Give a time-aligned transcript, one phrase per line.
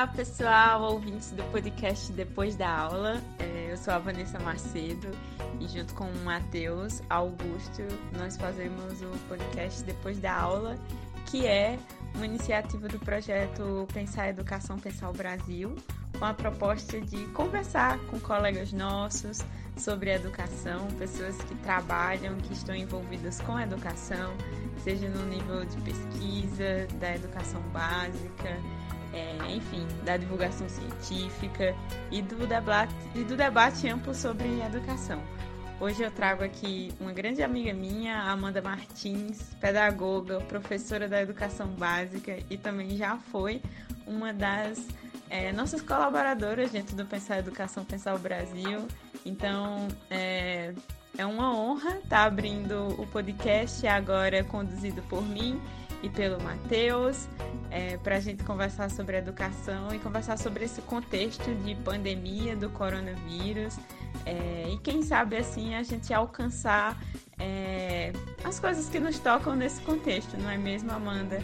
[0.00, 3.20] Olá, pessoal, ouvintes do podcast Depois da Aula.
[3.38, 5.10] É, eu sou a Vanessa Macedo
[5.60, 7.82] e, junto com o Matheus Augusto,
[8.16, 10.78] nós fazemos o podcast Depois da Aula,
[11.26, 11.78] que é
[12.14, 15.76] uma iniciativa do projeto Pensar Educação, Pensar o Brasil,
[16.18, 19.40] com a proposta de conversar com colegas nossos
[19.76, 24.32] sobre educação, pessoas que trabalham, que estão envolvidas com a educação,
[24.82, 28.58] seja no nível de pesquisa, da educação básica
[29.12, 31.74] é, enfim, da divulgação científica
[32.10, 35.20] e do, debate, e do debate amplo sobre educação.
[35.80, 42.38] Hoje eu trago aqui uma grande amiga minha, Amanda Martins, pedagoga, professora da educação básica
[42.50, 43.62] e também já foi
[44.06, 44.86] uma das
[45.30, 48.86] é, nossas colaboradoras dentro do Pensar Educação, Pensar o Brasil.
[49.24, 50.74] Então, é,
[51.16, 55.58] é uma honra estar tá abrindo o podcast agora conduzido por mim
[56.02, 57.28] e pelo Matheus,
[57.70, 62.70] é, para a gente conversar sobre educação e conversar sobre esse contexto de pandemia do
[62.70, 63.78] coronavírus
[64.26, 66.96] é, e quem sabe assim a gente alcançar
[67.38, 68.12] é,
[68.44, 71.42] as coisas que nos tocam nesse contexto, não é mesmo, Amanda?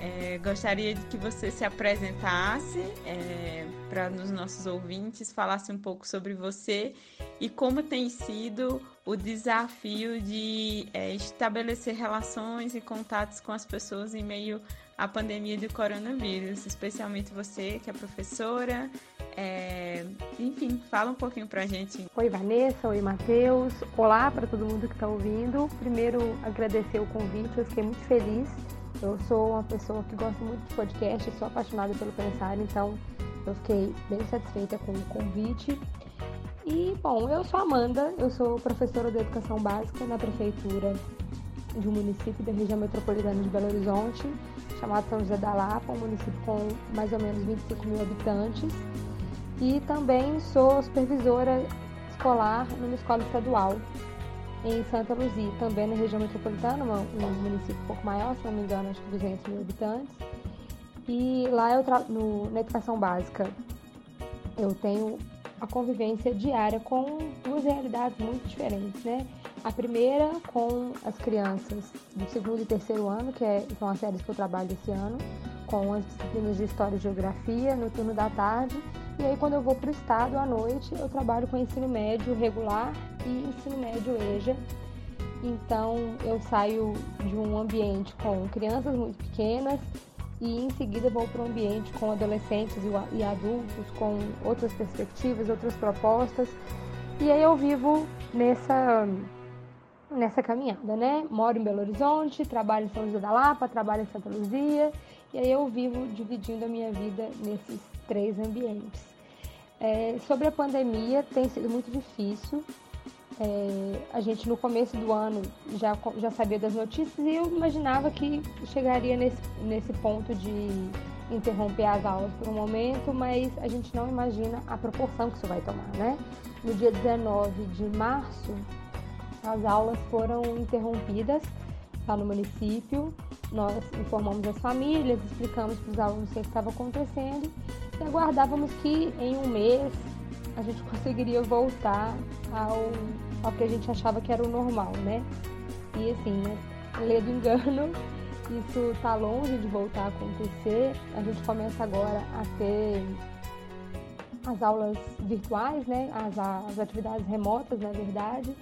[0.00, 6.34] É, gostaria que você se apresentasse é, para os nossos ouvintes, falasse um pouco sobre
[6.34, 6.94] você
[7.40, 14.14] e como tem sido o desafio de é, estabelecer relações e contatos com as pessoas
[14.14, 14.60] em meio
[14.98, 18.90] à pandemia do coronavírus, especialmente você que é professora.
[19.36, 20.04] É,
[20.38, 22.06] enfim, fala um pouquinho para a gente.
[22.16, 22.88] Oi, Vanessa.
[22.88, 23.74] Oi, Matheus.
[23.96, 25.68] Olá para todo mundo que está ouvindo.
[25.78, 28.48] Primeiro, agradecer o convite, eu fiquei muito feliz
[29.02, 32.94] eu sou uma pessoa que gosta muito de podcast, sou apaixonada pelo pensar, então
[33.46, 35.78] eu fiquei bem satisfeita com o convite.
[36.64, 40.94] E, bom, eu sou Amanda, eu sou professora de educação básica na prefeitura
[41.78, 44.26] de um município da região metropolitana de Belo Horizonte,
[44.80, 48.74] chamado São José da Lapa, um município com mais ou menos 25 mil habitantes.
[49.60, 51.62] E também sou supervisora
[52.10, 53.76] escolar numa escola estadual
[54.66, 58.62] em Santa Luzia, também na região metropolitana, um município um pouco maior, se não me
[58.62, 60.14] engano, acho que 200 mil habitantes.
[61.08, 63.48] E lá eu no, na educação básica
[64.58, 65.18] eu tenho
[65.60, 69.24] a convivência diária com duas realidades muito diferentes, né?
[69.62, 71.84] A primeira com as crianças
[72.14, 75.16] do segundo e terceiro ano, que é, são as séries que eu trabalho esse ano,
[75.66, 78.76] com as disciplinas de História e Geografia no turno da tarde.
[79.18, 82.34] E aí quando eu vou para o estado à noite, eu trabalho com ensino médio
[82.34, 82.92] regular
[83.24, 84.56] e ensino médio EJA.
[85.42, 86.92] Então eu saio
[87.24, 89.80] de um ambiente com crianças muito pequenas
[90.40, 92.76] e em seguida vou para um ambiente com adolescentes
[93.12, 96.48] e adultos, com outras perspectivas, outras propostas.
[97.20, 99.08] E aí eu vivo nessa
[100.10, 101.26] nessa caminhada, né?
[101.30, 104.92] Moro em Belo Horizonte, trabalho em São José da Lapa, trabalho em Santa Luzia,
[105.34, 109.04] e aí eu vivo dividindo a minha vida nesses três ambientes.
[109.80, 112.64] É, sobre a pandemia, tem sido muito difícil.
[113.38, 115.42] É, a gente no começo do ano
[115.74, 120.70] já, já sabia das notícias e eu imaginava que chegaria nesse, nesse ponto de
[121.30, 125.46] interromper as aulas por um momento, mas a gente não imagina a proporção que isso
[125.46, 126.16] vai tomar, né?
[126.64, 128.54] No dia 19 de março,
[129.44, 131.42] as aulas foram interrompidas
[132.06, 133.12] lá no município.
[133.52, 137.50] Nós informamos as famílias, explicamos para os alunos o que estava acontecendo
[138.00, 139.92] e aguardávamos que em um mês
[140.56, 142.14] a gente conseguiria voltar
[142.52, 142.90] ao
[143.42, 145.22] ao que a gente achava que era o normal, né?
[145.96, 146.58] E assim, né?
[147.00, 147.92] Lê do engano,
[148.50, 150.92] isso tá longe de voltar a acontecer.
[151.14, 153.04] A gente começa agora a ter
[154.46, 156.10] as aulas virtuais, né?
[156.12, 158.54] As, as atividades remotas, na verdade.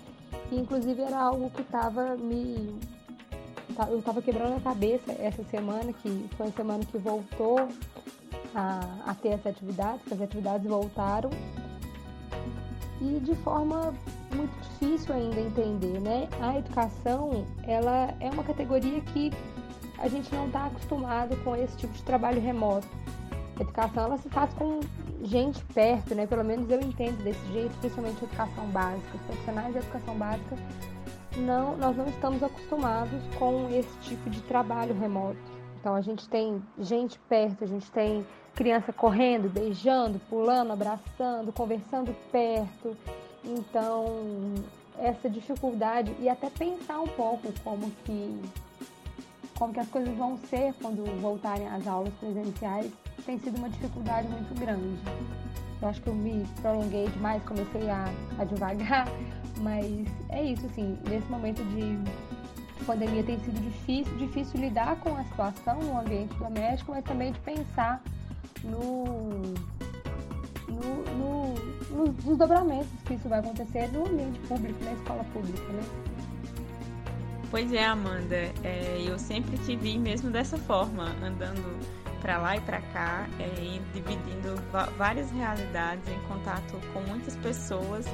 [0.51, 2.79] E inclusive era algo que estava me.
[3.89, 7.69] Eu estava quebrando a cabeça essa semana, que foi a semana que voltou
[8.55, 11.31] a, a ter essa atividade, que as atividades voltaram.
[13.01, 13.93] E de forma
[14.35, 16.29] muito difícil ainda entender, né?
[16.41, 19.33] A educação, ela é uma categoria que
[19.99, 22.87] a gente não está acostumado com esse tipo de trabalho remoto.
[23.57, 24.81] A educação, ela se faz com
[25.25, 26.27] gente perto, né?
[26.27, 29.17] Pelo menos eu entendo desse jeito, principalmente a educação básica.
[29.17, 30.57] Os profissionais de educação básica,
[31.37, 35.39] não, nós não estamos acostumados com esse tipo de trabalho remoto.
[35.81, 42.15] Então a gente tem gente perto, a gente tem criança correndo, beijando, pulando, abraçando, conversando
[42.31, 42.97] perto.
[43.45, 44.55] Então,
[44.99, 48.43] essa dificuldade e até pensar um pouco como que
[49.59, 52.91] como que as coisas vão ser quando voltarem às aulas presenciais
[53.25, 54.99] tem sido uma dificuldade muito grande.
[55.81, 58.07] Eu acho que eu me prolonguei demais, comecei a,
[58.39, 59.07] a devagar,
[59.65, 61.99] mas é isso, assim, nesse momento de
[62.85, 67.41] pandemia tem sido difícil, difícil lidar com a situação no ambiente doméstico, mas também de
[67.41, 68.03] pensar
[68.63, 69.05] no,
[70.69, 71.55] no, no,
[71.91, 75.83] nos desdobramentos que isso vai acontecer no ambiente público, na escola pública, né?
[77.51, 78.37] Pois é, Amanda.
[78.63, 81.81] É, eu sempre te vi mesmo dessa forma, andando
[82.21, 84.61] para lá e para cá, é, e dividindo
[84.99, 88.07] várias realidades em contato com muitas pessoas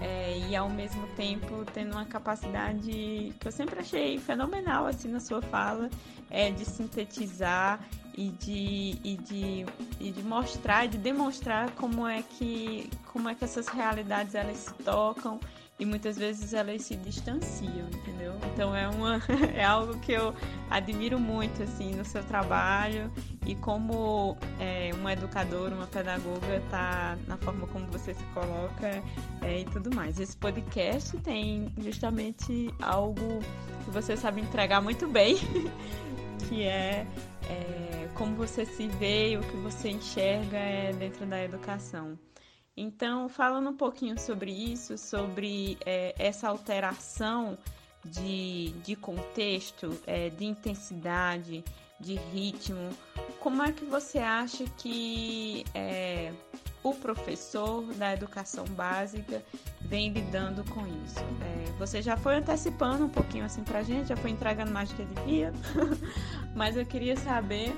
[0.00, 5.20] é, e ao mesmo tempo tendo uma capacidade que eu sempre achei fenomenal assim na
[5.20, 5.90] sua fala
[6.30, 7.80] é, de sintetizar
[8.16, 9.66] e de, e, de,
[10.00, 14.74] e de mostrar, de demonstrar como é que como é que essas realidades elas se
[14.84, 15.40] tocam
[15.80, 18.34] e muitas vezes elas se distanciam, entendeu?
[18.52, 19.18] Então é uma
[19.56, 20.34] é algo que eu
[20.68, 23.10] admiro muito assim no seu trabalho
[23.46, 29.02] e como é, uma educadora, uma pedagoga tá na forma como você se coloca
[29.40, 30.20] é, e tudo mais.
[30.20, 33.40] Esse podcast tem justamente algo
[33.84, 35.36] que você sabe entregar muito bem,
[36.46, 37.06] que é,
[37.48, 42.18] é como você se vê e o que você enxerga é, dentro da educação.
[42.76, 47.58] Então, falando um pouquinho sobre isso, sobre é, essa alteração
[48.04, 51.64] de, de contexto, é, de intensidade,
[51.98, 52.90] de ritmo,
[53.40, 56.32] como é que você acha que é,
[56.82, 59.42] o professor da educação básica
[59.82, 61.20] vem lidando com isso?
[61.20, 64.96] É, você já foi antecipando um pouquinho assim pra gente, já foi entregando mais do
[64.96, 65.52] que devia,
[66.56, 67.74] mas eu queria saber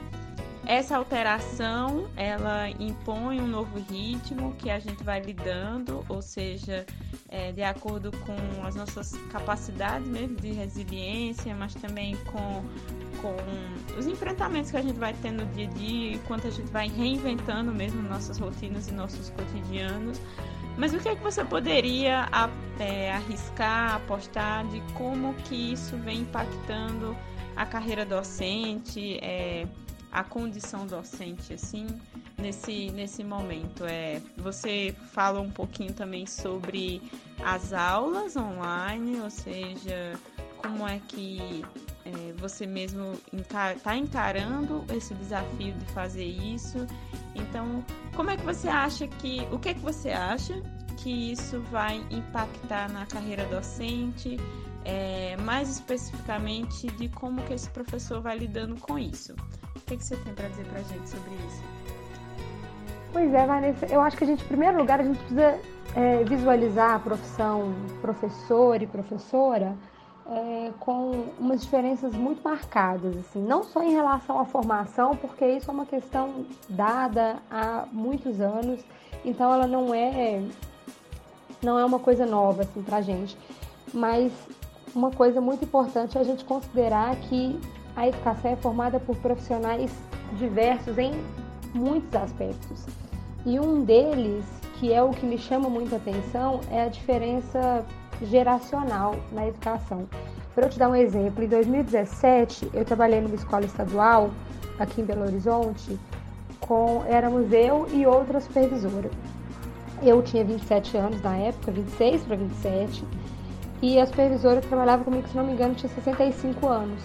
[0.67, 6.87] essa alteração, ela impõe um novo ritmo que a gente vai lidando, ou seja,
[7.29, 12.63] é, de acordo com as nossas capacidades mesmo de resiliência, mas também com,
[13.21, 16.71] com os enfrentamentos que a gente vai tendo no dia a dia, enquanto a gente
[16.71, 20.21] vai reinventando mesmo nossas rotinas e nossos cotidianos.
[20.77, 22.29] Mas o que é que você poderia
[22.79, 27.17] é, arriscar, apostar de como que isso vem impactando
[27.57, 29.19] a carreira docente?
[29.21, 29.67] É,
[30.13, 31.87] a condição docente assim
[32.39, 33.85] nesse nesse momento?
[33.85, 37.03] É você fala um pouquinho também sobre
[37.43, 40.13] as aulas online ou seja
[40.59, 41.65] como é que
[42.05, 46.87] é, você mesmo está encarando esse desafio de fazer isso?
[47.35, 47.83] Então
[48.15, 50.63] como é que você acha que o que é que você acha
[50.99, 54.37] que isso vai impactar na carreira docente?
[54.85, 59.33] É, mais especificamente de como que esse professor vai lidando com isso
[59.93, 61.63] que, que você tem para dizer para a gente sobre isso?
[63.13, 65.59] Pois é, Vanessa, eu acho que a gente, em primeiro lugar, a gente precisa
[65.95, 69.77] é, visualizar a profissão professor e professora
[70.27, 75.71] é, com umas diferenças muito marcadas, assim, não só em relação à formação, porque isso
[75.71, 78.81] é uma questão dada há muitos anos,
[79.25, 80.43] então ela não é
[81.63, 83.37] não é uma coisa nova assim para gente,
[83.93, 84.33] mas
[84.95, 87.61] uma coisa muito importante é a gente considerar que
[87.97, 89.91] a educação é formada por profissionais
[90.39, 91.13] diversos em
[91.75, 92.87] muitos aspectos.
[93.45, 94.45] E um deles,
[94.79, 97.85] que é o que me chama muito a atenção, é a diferença
[98.23, 100.07] geracional na educação.
[100.55, 104.31] Para eu te dar um exemplo, em 2017 eu trabalhei numa escola estadual
[104.79, 105.99] aqui em Belo Horizonte,
[106.61, 109.11] com éramos eu e outra supervisora.
[110.03, 113.05] Eu tinha 27 anos na época, 26 para 27,
[113.81, 117.03] e a supervisora que trabalhava comigo, se não me engano, tinha 65 anos.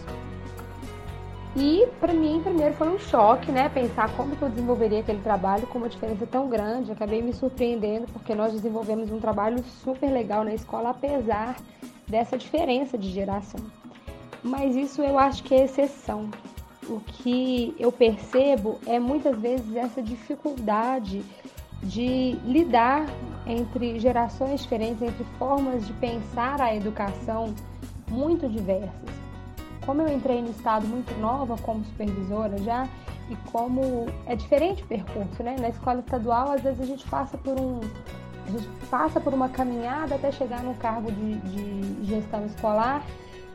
[1.55, 3.69] E para mim, primeiro foi um choque, né?
[3.69, 6.91] Pensar como que eu desenvolveria aquele trabalho com uma diferença tão grande.
[6.91, 11.55] Acabei me surpreendendo porque nós desenvolvemos um trabalho super legal na escola, apesar
[12.07, 13.59] dessa diferença de geração.
[14.43, 16.29] Mas isso eu acho que é exceção.
[16.87, 21.23] O que eu percebo é muitas vezes essa dificuldade
[21.83, 23.05] de lidar
[23.45, 27.53] entre gerações diferentes, entre formas de pensar a educação
[28.09, 29.16] muito diversas
[29.87, 32.87] como eu entrei no estado muito nova como supervisora já,
[33.29, 35.55] e como é diferente o percurso, né?
[35.59, 37.79] Na escola estadual, às vezes a gente passa por um.
[38.45, 43.03] A gente passa por uma caminhada até chegar no cargo de, de gestão escolar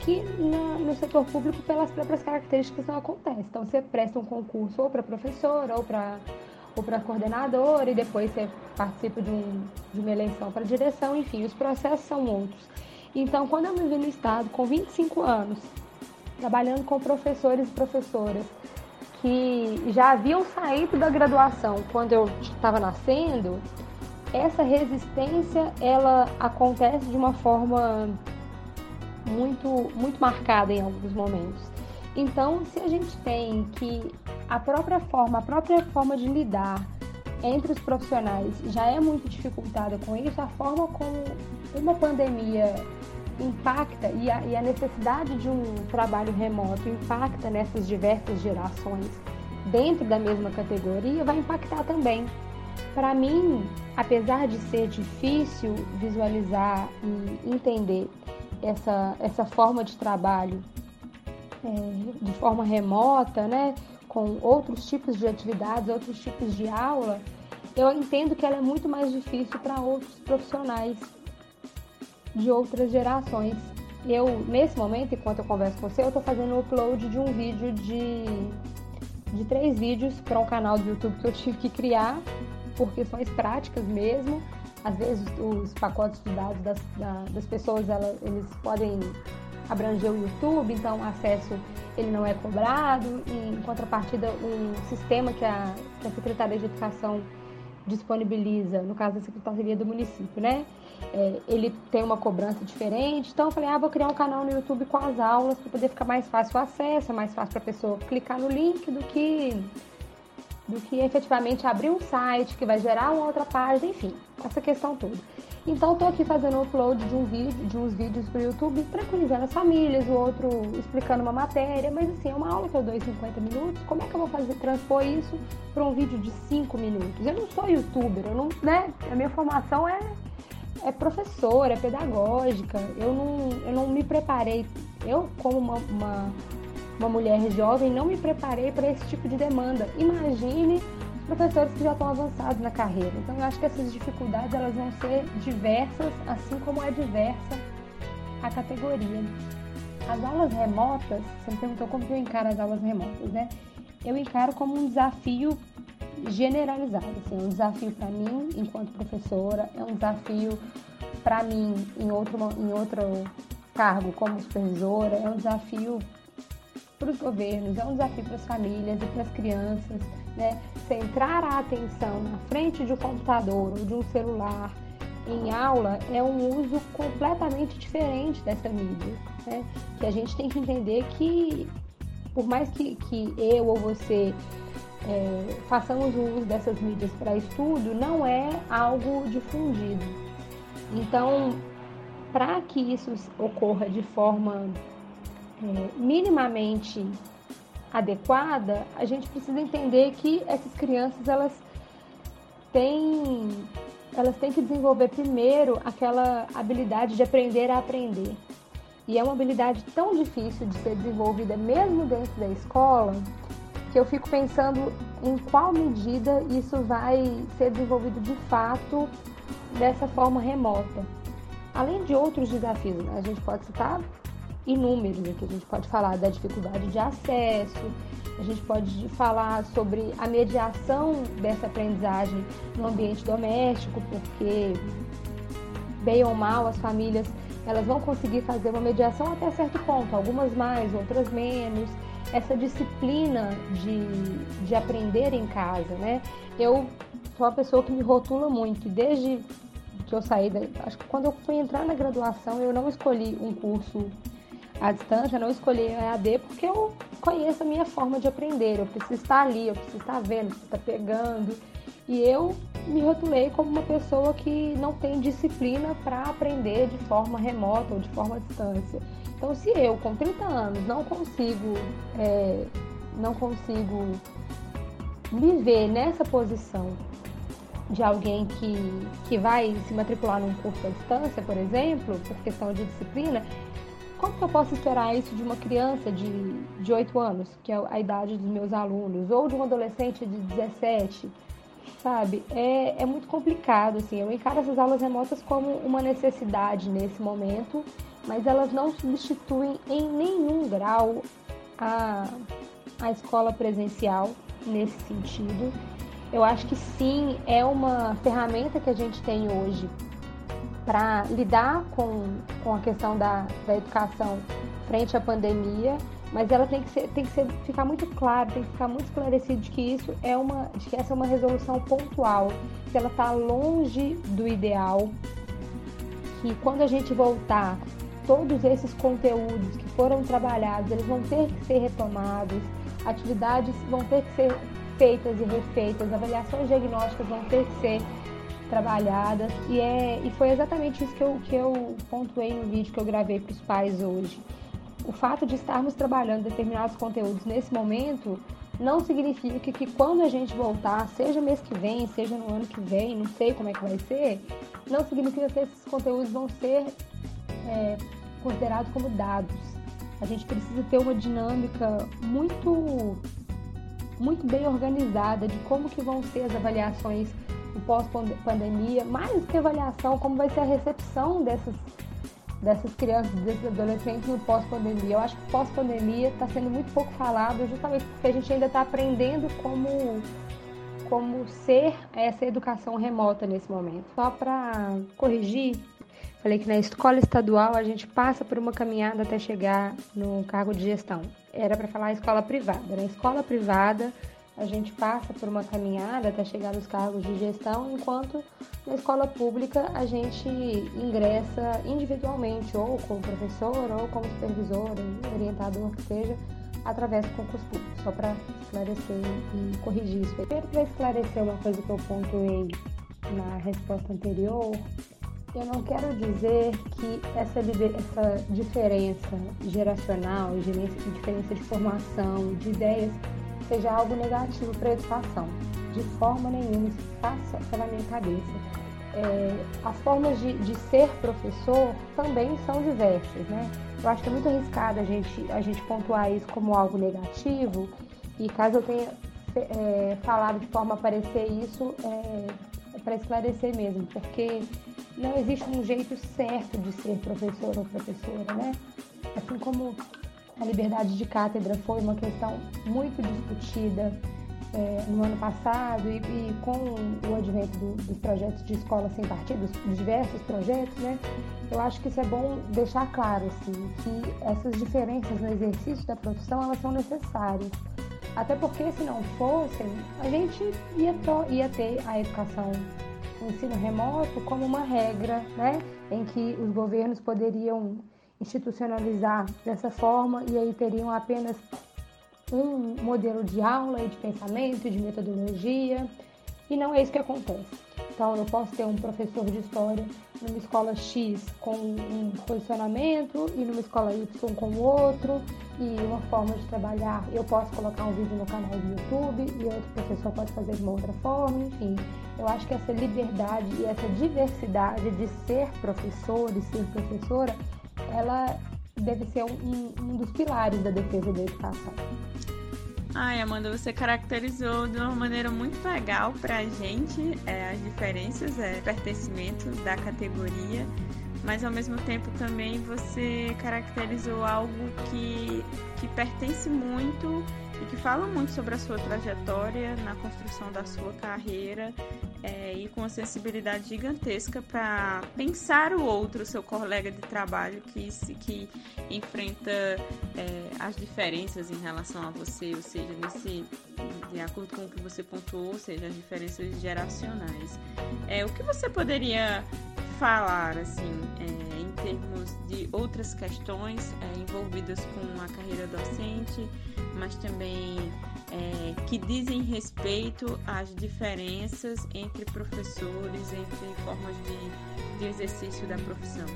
[0.00, 3.40] que na, no setor público, pelas próprias características, não acontece.
[3.40, 6.18] Então, você presta um concurso ou para professor ou para
[6.74, 9.62] ou para coordenador e depois você participa de, um,
[9.92, 12.66] de uma eleição para direção, enfim, os processos são outros.
[13.14, 15.58] Então, quando eu me vi no Estado com 25 anos,
[16.42, 18.44] trabalhando com professores e professoras
[19.20, 23.60] que já haviam saído da graduação quando eu estava nascendo,
[24.32, 28.10] essa resistência ela acontece de uma forma
[29.24, 31.62] muito muito marcada em alguns momentos.
[32.16, 34.12] Então, se a gente tem que
[34.48, 36.84] a própria forma, a própria forma de lidar
[37.44, 41.22] entre os profissionais já é muito dificultada com isso, a forma como
[41.76, 42.74] uma pandemia
[43.42, 49.10] impacta e a, e a necessidade de um trabalho remoto impacta nessas diversas gerações
[49.66, 52.26] dentro da mesma categoria vai impactar também.
[52.94, 58.08] Para mim, apesar de ser difícil visualizar e entender
[58.62, 60.62] essa, essa forma de trabalho
[61.64, 61.68] é,
[62.20, 63.74] de forma remota, né,
[64.08, 67.20] com outros tipos de atividades, outros tipos de aula,
[67.76, 70.98] eu entendo que ela é muito mais difícil para outros profissionais
[72.34, 73.54] de outras gerações.
[74.06, 77.26] Eu, nesse momento, enquanto eu converso com você, eu estou fazendo o upload de um
[77.26, 78.24] vídeo de,
[79.32, 82.20] de três vídeos para um canal do YouTube que eu tive que criar
[82.76, 84.42] por questões práticas mesmo.
[84.84, 88.98] Às vezes os pacotes de dados das, da, das pessoas ela, eles podem
[89.68, 91.56] abranger o YouTube, então acesso
[91.96, 96.64] ele não é cobrado e em contrapartida um sistema que a, que a Secretaria de
[96.64, 97.20] Educação
[97.86, 100.64] disponibiliza, no caso da Secretaria do município, né?
[101.12, 103.30] É, ele tem uma cobrança diferente.
[103.32, 105.88] Então eu falei, ah, vou criar um canal no YouTube com as aulas para poder
[105.88, 109.00] ficar mais fácil o acesso, é mais fácil para a pessoa clicar no link do
[109.04, 109.62] que
[110.68, 114.96] do que efetivamente abrir um site que vai gerar uma outra página, enfim, essa questão
[114.96, 115.16] toda.
[115.66, 118.82] Então estou aqui fazendo o upload de um vídeo, de uns vídeos para o YouTube,
[118.90, 122.82] tranquilizando as famílias, o outro explicando uma matéria, mas assim, é uma aula que eu
[122.82, 125.38] dou em 50 minutos, como é que eu vou fazer transpor isso
[125.72, 127.24] para um vídeo de 5 minutos?
[127.24, 128.92] Eu não sou youtuber, eu não, né?
[129.10, 130.00] A minha formação é,
[130.84, 134.66] é professora, é pedagógica, eu não, eu não me preparei,
[135.06, 136.32] eu como uma, uma,
[136.98, 139.88] uma mulher jovem, não me preparei para esse tipo de demanda.
[139.98, 140.82] Imagine
[141.26, 143.12] professores que já estão avançados na carreira.
[143.18, 147.58] Então eu acho que essas dificuldades elas vão ser diversas, assim como é diversa
[148.42, 149.22] a categoria.
[150.08, 153.48] As aulas remotas, você me perguntou como eu encaro as aulas remotas, né?
[154.04, 155.58] Eu encaro como um desafio
[156.28, 160.58] generalizado, assim, um desafio para mim enquanto professora, é um desafio
[161.24, 163.24] para mim em outro, em outro
[163.74, 165.98] cargo como supervisora, é um desafio
[166.98, 170.00] para os governos, é um desafio para as famílias e para as crianças
[170.36, 170.60] né?
[170.88, 174.72] Centrar a atenção na frente de um computador ou de um celular
[175.26, 179.14] em aula é um uso completamente diferente dessa mídia,
[179.46, 179.64] né?
[179.98, 181.68] Que a gente tem que entender que,
[182.34, 184.34] por mais que, que eu ou você
[185.08, 190.04] é, façamos uso dessas mídias para estudo, não é algo difundido.
[190.94, 191.50] Então,
[192.32, 194.68] para que isso ocorra de forma
[195.62, 197.06] é, minimamente
[197.92, 201.52] adequada, a gente precisa entender que essas crianças elas
[202.72, 203.50] têm
[204.14, 208.34] elas têm que desenvolver primeiro aquela habilidade de aprender a aprender.
[209.12, 213.14] E é uma habilidade tão difícil de ser desenvolvida mesmo dentro da escola,
[213.92, 214.90] que eu fico pensando
[215.22, 217.22] em qual medida isso vai
[217.58, 219.06] ser desenvolvido de fato
[219.78, 221.04] dessa forma remota.
[221.74, 223.18] Além de outros desafios, né?
[223.18, 224.00] a gente pode citar
[224.66, 225.44] inúmeros aqui.
[225.44, 227.92] A gente pode falar da dificuldade de acesso,
[228.38, 232.42] a gente pode falar sobre a mediação dessa aprendizagem
[232.78, 234.72] no ambiente doméstico, porque
[236.02, 237.30] bem ou mal as famílias
[237.66, 241.88] elas vão conseguir fazer uma mediação até certo ponto, algumas mais, outras menos.
[242.32, 243.50] Essa disciplina
[243.82, 246.22] de, de aprender em casa, né?
[246.58, 246.86] Eu
[247.36, 249.40] sou uma pessoa que me rotula muito, desde
[250.06, 253.36] que eu saí, da, acho que quando eu fui entrar na graduação, eu não escolhi
[253.40, 254.10] um curso
[254.80, 258.78] à distância, não escolhi EAD porque eu conheço a minha forma de aprender.
[258.78, 261.56] Eu preciso estar ali, eu preciso estar vendo, preciso estar pegando.
[262.08, 262.54] E eu
[262.86, 268.00] me rotulei como uma pessoa que não tem disciplina para aprender de forma remota ou
[268.00, 269.00] de forma à distância.
[269.36, 271.74] Então, se eu, com 30 anos, não consigo,
[272.18, 272.64] é,
[273.18, 274.06] não consigo
[275.32, 276.90] me ver nessa posição
[277.90, 278.74] de alguém que,
[279.28, 283.44] que vai se matricular num curso à distância, por exemplo, por questão de disciplina,
[284.18, 287.82] como que eu posso esperar isso de uma criança de, de 8 anos, que é
[287.90, 291.28] a idade dos meus alunos, ou de um adolescente de 17,
[292.02, 292.42] sabe?
[292.50, 294.20] É, é muito complicado, assim.
[294.20, 297.84] Eu encaro essas aulas remotas como uma necessidade nesse momento,
[298.26, 301.22] mas elas não substituem em nenhum grau
[301.78, 302.28] a,
[303.00, 304.30] a escola presencial
[304.66, 305.72] nesse sentido.
[306.32, 309.88] Eu acho que sim, é uma ferramenta que a gente tem hoje
[310.84, 312.24] para lidar com,
[312.64, 314.38] com a questão da, da educação
[314.88, 315.96] frente à pandemia,
[316.32, 319.04] mas ela tem que, ser, tem que ser, ficar muito claro, tem que ficar muito
[319.04, 322.50] esclarecido de que isso é uma, de que essa é uma resolução pontual,
[322.90, 325.10] que ela está longe do ideal,
[326.40, 327.78] que quando a gente voltar,
[328.26, 332.62] todos esses conteúdos que foram trabalhados, eles vão ter que ser retomados,
[333.04, 334.56] atividades vão ter que ser
[334.96, 338.02] feitas e refeitas, avaliações diagnósticas vão ter que ser
[338.70, 342.98] trabalhadas e é e foi exatamente isso que eu que eu pontuei no vídeo que
[342.98, 344.40] eu gravei para os pais hoje.
[345.04, 348.38] O fato de estarmos trabalhando determinados conteúdos nesse momento
[348.80, 352.80] não significa que quando a gente voltar, seja mês que vem, seja no ano que
[352.80, 354.40] vem, não sei como é que vai ser,
[354.90, 356.86] não significa que esses conteúdos vão ser
[357.66, 357.98] é,
[358.42, 359.54] considerados como dados.
[360.20, 363.16] A gente precisa ter uma dinâmica muito
[364.18, 367.28] muito bem organizada de como que vão ser as avaliações
[367.86, 371.74] pós-pandemia, mais que avaliação, como vai ser a recepção dessas
[372.62, 375.16] dessas crianças, desses adolescentes no pós-pandemia.
[375.16, 378.80] Eu acho que pós-pandemia está sendo muito pouco falado, justamente porque a gente ainda está
[378.82, 380.22] aprendendo como
[381.08, 384.06] como ser essa educação remota nesse momento.
[384.14, 385.76] Só para corrigir,
[386.42, 390.72] falei que na escola estadual a gente passa por uma caminhada até chegar no cargo
[390.72, 391.20] de gestão.
[391.52, 392.96] Era para falar escola privada.
[392.96, 394.10] Na escola privada
[394.56, 398.42] a gente passa por uma caminhada até chegar nos cargos de gestão, enquanto
[398.86, 404.90] na escola pública a gente ingressa individualmente, ou como professor, ou como supervisor,
[405.34, 406.36] orientador que seja,
[406.84, 409.22] através do concurso público, só para esclarecer
[409.54, 410.34] e corrigir isso.
[410.34, 412.68] Primeiro, para esclarecer uma coisa que eu pontuei
[413.32, 414.72] na resposta anterior,
[415.54, 423.12] eu não quero dizer que essa, essa diferença geracional, diferença de formação, de ideias,
[423.64, 425.48] seja algo negativo para a educação.
[425.92, 428.82] De forma nenhuma, isso passa pela minha cabeça.
[429.14, 433.70] É, as formas de, de, ser professor também são diversas, né?
[434.02, 437.88] Eu acho que é muito arriscado a gente, a gente pontuar isso como algo negativo
[438.40, 439.08] e caso eu tenha
[439.54, 442.46] é, falado de forma a parecer isso, é,
[442.94, 444.62] é para esclarecer mesmo, porque
[445.18, 448.72] não existe um jeito certo de ser professor ou professora, né?
[449.36, 449.94] Assim como
[450.60, 454.12] a liberdade de cátedra foi uma questão muito discutida
[454.74, 456.96] é, no ano passado e, e com
[457.28, 461.18] o advento do, dos projetos de escola sem partidos, diversos projetos, né?
[461.70, 466.16] Eu acho que isso é bom deixar claro, assim, que essas diferenças no exercício da
[466.16, 467.70] profissão, elas são necessárias.
[468.34, 469.86] Até porque se não fossem,
[470.20, 470.62] a gente
[470.96, 471.14] ia,
[471.50, 472.72] ia ter a educação,
[473.42, 475.78] o ensino remoto como uma regra, né?
[476.10, 477.98] Em que os governos poderiam
[478.42, 481.56] institucionalizar dessa forma e aí teriam apenas
[482.52, 486.06] um modelo de aula e de pensamento de metodologia
[486.68, 487.66] e não é isso que acontece.
[488.14, 490.06] Então, eu posso ter um professor de história
[490.40, 495.40] numa escola X com um posicionamento e numa escola Y com outro
[495.78, 497.24] e uma forma de trabalhar.
[497.32, 500.82] Eu posso colocar um vídeo no canal do YouTube e outro professor pode fazer de
[500.82, 501.96] uma outra forma, enfim.
[502.38, 507.54] Eu acho que essa liberdade e essa diversidade de ser professor e ser professora
[508.12, 508.58] ela
[509.00, 511.92] deve ser um, um dos pilares da defesa da educação.
[513.14, 518.58] Ai, Amanda, você caracterizou de uma maneira muito legal para a gente é, as diferenças,
[518.58, 520.86] é, pertencimento da categoria,
[521.44, 524.72] mas ao mesmo tempo também você caracterizou algo
[525.10, 525.62] que,
[526.00, 527.44] que pertence muito
[527.82, 531.92] e que fala muito sobre a sua trajetória na construção da sua carreira
[532.42, 538.08] é, e com uma sensibilidade gigantesca para pensar o outro, seu colega de trabalho que,
[538.38, 538.68] que
[539.10, 543.64] enfrenta é, as diferenças em relação a você, ou seja, nesse,
[544.32, 547.78] de acordo com o que você pontuou, ou seja, as diferenças geracionais.
[548.28, 549.64] É, o que você poderia
[550.22, 556.64] falar assim é, em termos de outras questões é, envolvidas com a carreira docente,
[557.18, 557.96] mas também
[558.52, 566.46] é, que dizem respeito às diferenças entre professores, entre formas de, de exercício da profissão.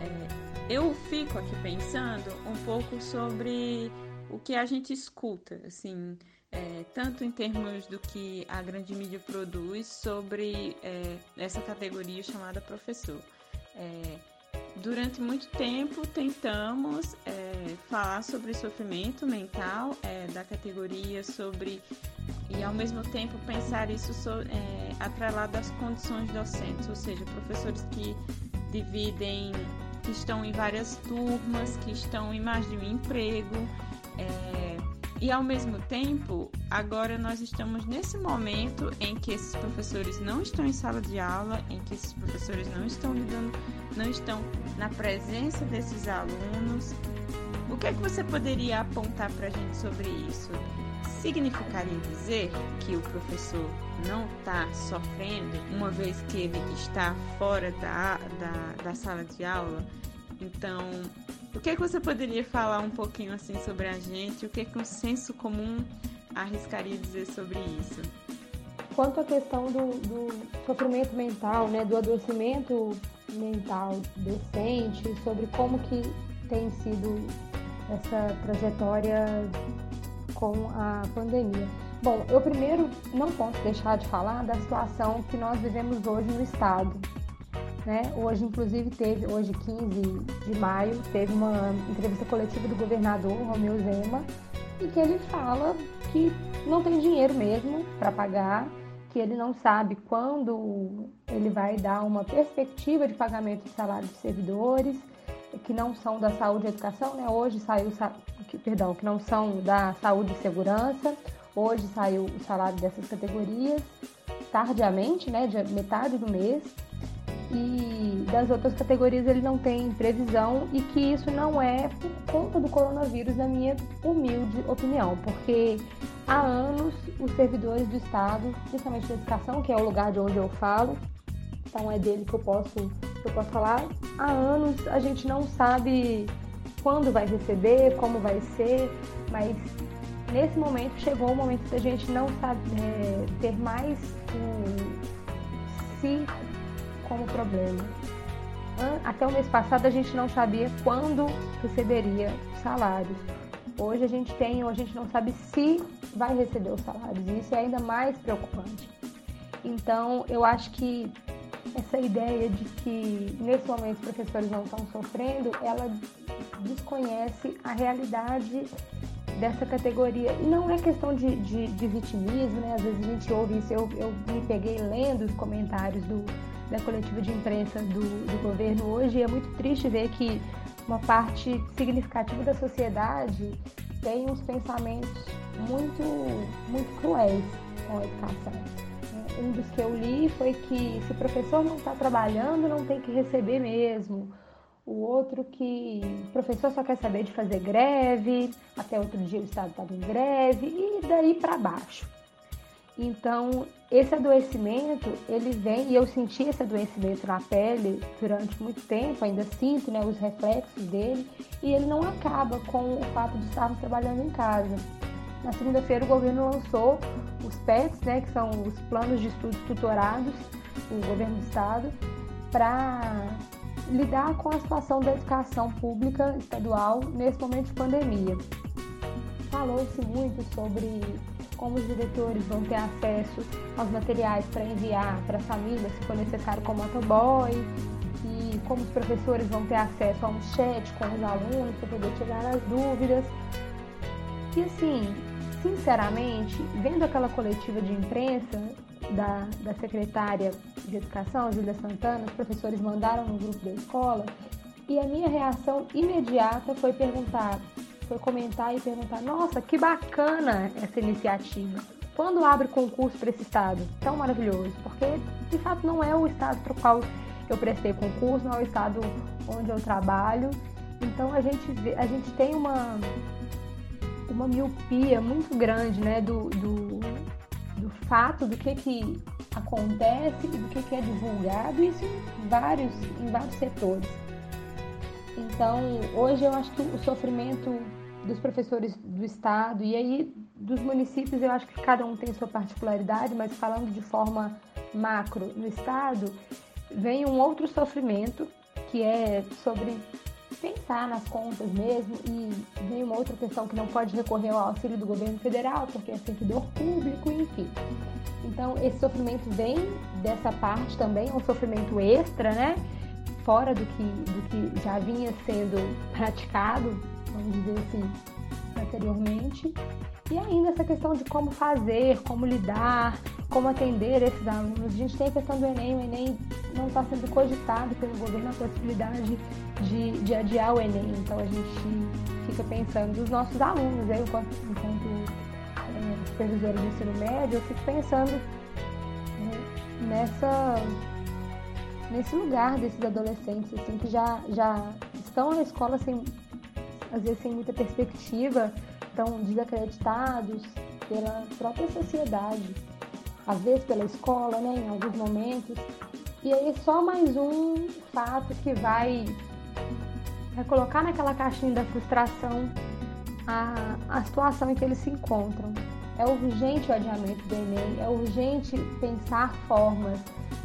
[0.00, 3.92] É, eu fico aqui pensando um pouco sobre
[4.30, 6.16] o que a gente escuta, assim,
[6.54, 12.60] é, tanto em termos do que a grande mídia produz sobre é, essa categoria chamada
[12.60, 13.20] professor.
[13.74, 14.18] É,
[14.76, 21.82] durante muito tempo tentamos é, falar sobre sofrimento mental é, da categoria, sobre
[22.48, 27.84] e ao mesmo tempo pensar isso so, é, atrelado às condições docentes, ou seja, professores
[27.90, 28.16] que
[28.70, 29.50] dividem,
[30.04, 33.56] que estão em várias turmas, que estão em mais de um emprego.
[34.18, 34.73] É,
[35.24, 40.66] e ao mesmo tempo, agora nós estamos nesse momento em que esses professores não estão
[40.66, 43.58] em sala de aula, em que esses professores não estão lidando,
[43.96, 44.42] não estão
[44.76, 46.92] na presença desses alunos.
[47.70, 50.50] O que é que você poderia apontar para a gente sobre isso?
[51.22, 53.70] Significaria dizer que o professor
[54.06, 59.82] não está sofrendo uma vez que ele está fora da, da, da sala de aula?
[60.38, 60.82] Então,
[61.54, 64.46] o que, é que você poderia falar um pouquinho assim sobre a gente?
[64.46, 65.78] O que, é que um senso comum
[66.34, 68.02] arriscaria dizer sobre isso?
[68.94, 72.96] Quanto à questão do, do sofrimento mental, né, do adoecimento
[73.32, 76.02] mental decente, sobre como que
[76.48, 77.26] tem sido
[77.90, 79.48] essa trajetória
[80.34, 81.68] com a pandemia.
[82.02, 86.42] Bom, eu primeiro não posso deixar de falar da situação que nós vivemos hoje no
[86.42, 86.94] estado.
[87.84, 88.02] Né?
[88.16, 90.00] Hoje, inclusive, teve, hoje 15
[90.46, 94.24] de maio, teve uma entrevista coletiva do governador Romeu Zema,
[94.80, 95.76] em que ele fala
[96.10, 96.32] que
[96.66, 98.66] não tem dinheiro mesmo para pagar,
[99.10, 104.14] que ele não sabe quando ele vai dar uma perspectiva de pagamento de salário de
[104.14, 104.96] servidores,
[105.64, 107.28] que não são da saúde e educação, né?
[107.28, 107.92] Hoje saiu,
[108.48, 111.14] que, perdão, que não são da saúde e segurança,
[111.54, 113.80] hoje saiu o salário dessas categorias,
[114.50, 115.46] tardiamente, né?
[115.46, 116.62] De metade do mês.
[117.50, 122.58] E das outras categorias ele não tem previsão e que isso não é por conta
[122.58, 125.76] do coronavírus, na minha humilde opinião, porque
[126.26, 130.36] há anos os servidores do Estado, principalmente da educação, que é o lugar de onde
[130.36, 130.96] eu falo,
[131.66, 133.84] então é dele que eu posso, que eu posso falar,
[134.18, 136.26] há anos a gente não sabe
[136.82, 138.90] quando vai receber, como vai ser,
[139.30, 139.56] mas
[140.32, 143.98] nesse momento chegou o momento da gente não saber é, ter mais
[144.34, 146.26] o si
[147.08, 147.84] como problema.
[149.04, 151.26] Até o mês passado a gente não sabia quando
[151.62, 153.16] receberia os salários.
[153.78, 155.82] Hoje a gente tem, a gente não sabe se
[156.14, 158.88] vai receber os salários, e isso é ainda mais preocupante.
[159.64, 161.10] Então, eu acho que
[161.74, 165.90] essa ideia de que nesse momento os professores não estão sofrendo, ela
[166.60, 168.66] desconhece a realidade
[169.40, 170.32] dessa categoria.
[170.32, 172.74] E não é questão de, de, de vitimismo, né?
[172.76, 176.24] Às vezes a gente ouve isso, eu, eu me peguei lendo os comentários do,
[176.70, 180.40] da coletiva de imprensa do, do governo hoje e é muito triste ver que
[180.86, 183.52] uma parte significativa da sociedade
[184.02, 185.24] tem uns pensamentos
[185.68, 186.02] muito,
[186.68, 187.44] muito cruéis
[187.86, 188.84] com a educação
[189.38, 193.00] um dos que eu li foi que se o professor não está trabalhando, não tem
[193.00, 194.32] que receber mesmo.
[194.86, 199.44] O outro que o professor só quer saber de fazer greve, até outro dia o
[199.44, 202.06] Estado estava em greve, e daí para baixo.
[202.96, 209.24] Então, esse adoecimento, ele vem, e eu senti esse adoecimento na pele durante muito tempo,
[209.24, 211.28] ainda sinto né, os reflexos dele,
[211.60, 214.76] e ele não acaba com o fato de estarmos trabalhando em casa.
[215.42, 216.98] Na segunda-feira, o governo lançou
[217.44, 220.34] os PETs, né, que são os planos de estudos tutorados,
[220.90, 221.92] o governo do estado,
[222.52, 223.00] para
[223.90, 228.38] lidar com a situação da educação pública estadual nesse momento de pandemia.
[229.50, 231.02] Falou-se muito sobre
[231.56, 233.42] como os diretores vão ter acesso
[233.76, 237.50] aos materiais para enviar para as famílias, se for necessário, com motoboy,
[238.24, 242.12] e como os professores vão ter acesso a um chat com os alunos para poder
[242.16, 243.24] tirar as dúvidas.
[244.56, 245.14] E assim,
[245.62, 248.62] sinceramente, vendo aquela coletiva de imprensa
[249.10, 250.52] da, da secretária
[250.86, 254.24] de Educação, Zilda Santana, os professores mandaram no grupo da escola,
[254.88, 257.58] e a minha reação imediata foi perguntar,
[258.04, 261.80] foi comentar e perguntar: nossa, que bacana essa iniciativa.
[262.14, 263.82] Quando abre concurso para esse estado?
[264.00, 265.06] Tão maravilhoso, porque
[265.50, 267.00] de fato não é o estado para o qual
[267.48, 269.00] eu prestei concurso, não é o estado
[269.48, 270.50] onde eu trabalho.
[271.00, 272.98] Então a gente, vê, a gente tem uma,
[274.28, 277.00] uma miopia muito grande né, do, do,
[277.78, 279.22] do fato do que, que
[279.54, 284.08] acontece e do que, que é divulgado, isso em vários, em vários setores.
[285.36, 285.80] Então,
[286.14, 287.70] hoje eu acho que o sofrimento
[288.26, 292.48] dos professores do estado e aí dos municípios, eu acho que cada um tem sua
[292.48, 294.56] particularidade, mas falando de forma
[294.94, 296.32] macro no estado,
[296.90, 298.46] vem um outro sofrimento
[298.90, 299.98] que é sobre
[300.60, 302.50] pensar nas contas mesmo e
[302.88, 306.16] vem uma outra questão que não pode recorrer ao auxílio do governo federal, porque é
[306.16, 307.68] servidor público, enfim.
[308.44, 309.76] Então, esse sofrimento vem
[310.22, 312.76] dessa parte também, é um sofrimento extra, né?
[313.44, 315.76] Fora do que, do que já vinha sendo
[316.12, 316.98] praticado,
[317.32, 318.10] vamos dizer assim,
[318.80, 319.74] anteriormente.
[320.30, 323.18] E ainda essa questão de como fazer, como lidar,
[323.50, 324.86] como atender esses alunos.
[324.86, 326.38] A gente tem a questão do Enem, o Enem
[326.74, 329.38] não está sendo cogitado pelo governo a possibilidade
[329.82, 331.12] de, de adiar o Enem.
[331.18, 332.08] Então a gente
[332.46, 335.06] fica pensando dos nossos alunos, eu enquanto, enquanto
[335.76, 340.76] é, supervisora de ensino médio, eu fico pensando né, nessa
[342.10, 346.22] nesse lugar desses adolescentes assim que já, já estão na escola sem
[347.12, 348.72] às vezes sem muita perspectiva,
[349.08, 350.62] estão desacreditados
[351.08, 352.74] pela própria sociedade
[353.46, 355.76] às vezes pela escola, né, em alguns momentos.
[356.42, 359.24] E aí só mais um fato que vai,
[360.54, 362.70] vai colocar naquela caixinha da frustração
[363.46, 365.72] a, a situação em que eles se encontram.
[366.18, 370.20] É urgente o adiamento do Enem, é urgente pensar formas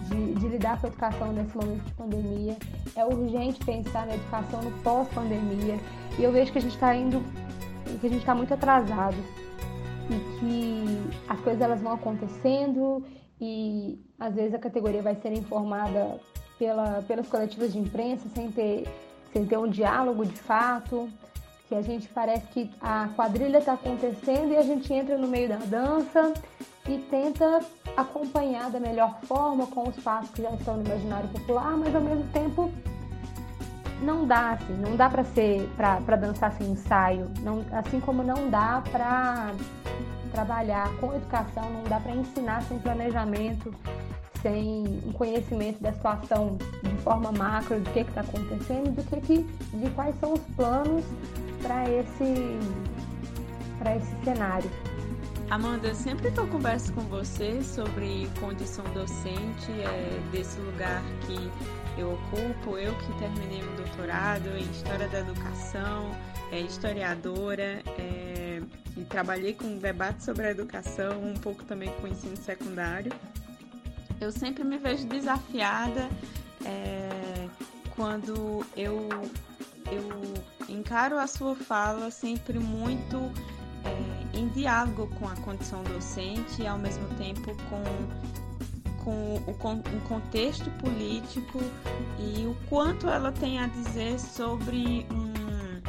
[0.09, 2.57] de, de lidar com a educação nesse momento de pandemia,
[2.95, 5.79] é urgente pensar na educação no pós-pandemia.
[6.17, 7.21] E eu vejo que a gente está indo,
[7.99, 9.17] que a gente está muito atrasado.
[10.09, 13.03] E que as coisas elas vão acontecendo
[13.39, 16.19] e às vezes a categoria vai ser informada
[16.57, 18.87] pela, pelas coletivas de imprensa sem ter,
[19.31, 21.07] sem ter um diálogo de fato,
[21.67, 25.47] que a gente parece que a quadrilha está acontecendo e a gente entra no meio
[25.47, 26.33] da dança
[26.89, 27.61] e tenta
[27.95, 32.01] acompanhar da melhor forma com os passos que já estão no imaginário popular, mas ao
[32.01, 32.71] mesmo tempo
[34.01, 38.49] não dá assim, não dá para ser para dançar sem ensaio, não, assim como não
[38.49, 39.51] dá para
[40.31, 43.73] trabalhar com educação, não dá para ensinar sem planejamento,
[44.41, 49.43] sem um conhecimento da situação de forma macro, do que está acontecendo, do que, que
[49.77, 51.03] de quais são os planos
[51.61, 52.57] para esse
[53.77, 54.69] para esse cenário.
[55.49, 62.13] Amanda, sempre que eu converso com você sobre condição docente é, desse lugar que eu
[62.13, 66.11] ocupo, eu que terminei o doutorado em História da Educação,
[66.51, 68.61] é historiadora é,
[68.95, 73.11] e trabalhei com debate sobre a educação, um pouco também com o ensino secundário.
[74.21, 76.09] Eu sempre me vejo desafiada
[76.63, 77.47] é,
[77.95, 79.09] quando eu,
[79.91, 80.33] eu
[80.69, 83.17] encaro a sua fala sempre muito
[84.33, 87.83] em diálogo com a condição docente e ao mesmo tempo com
[89.03, 91.59] com o um contexto político
[92.19, 95.81] e o quanto ela tem a dizer sobre um,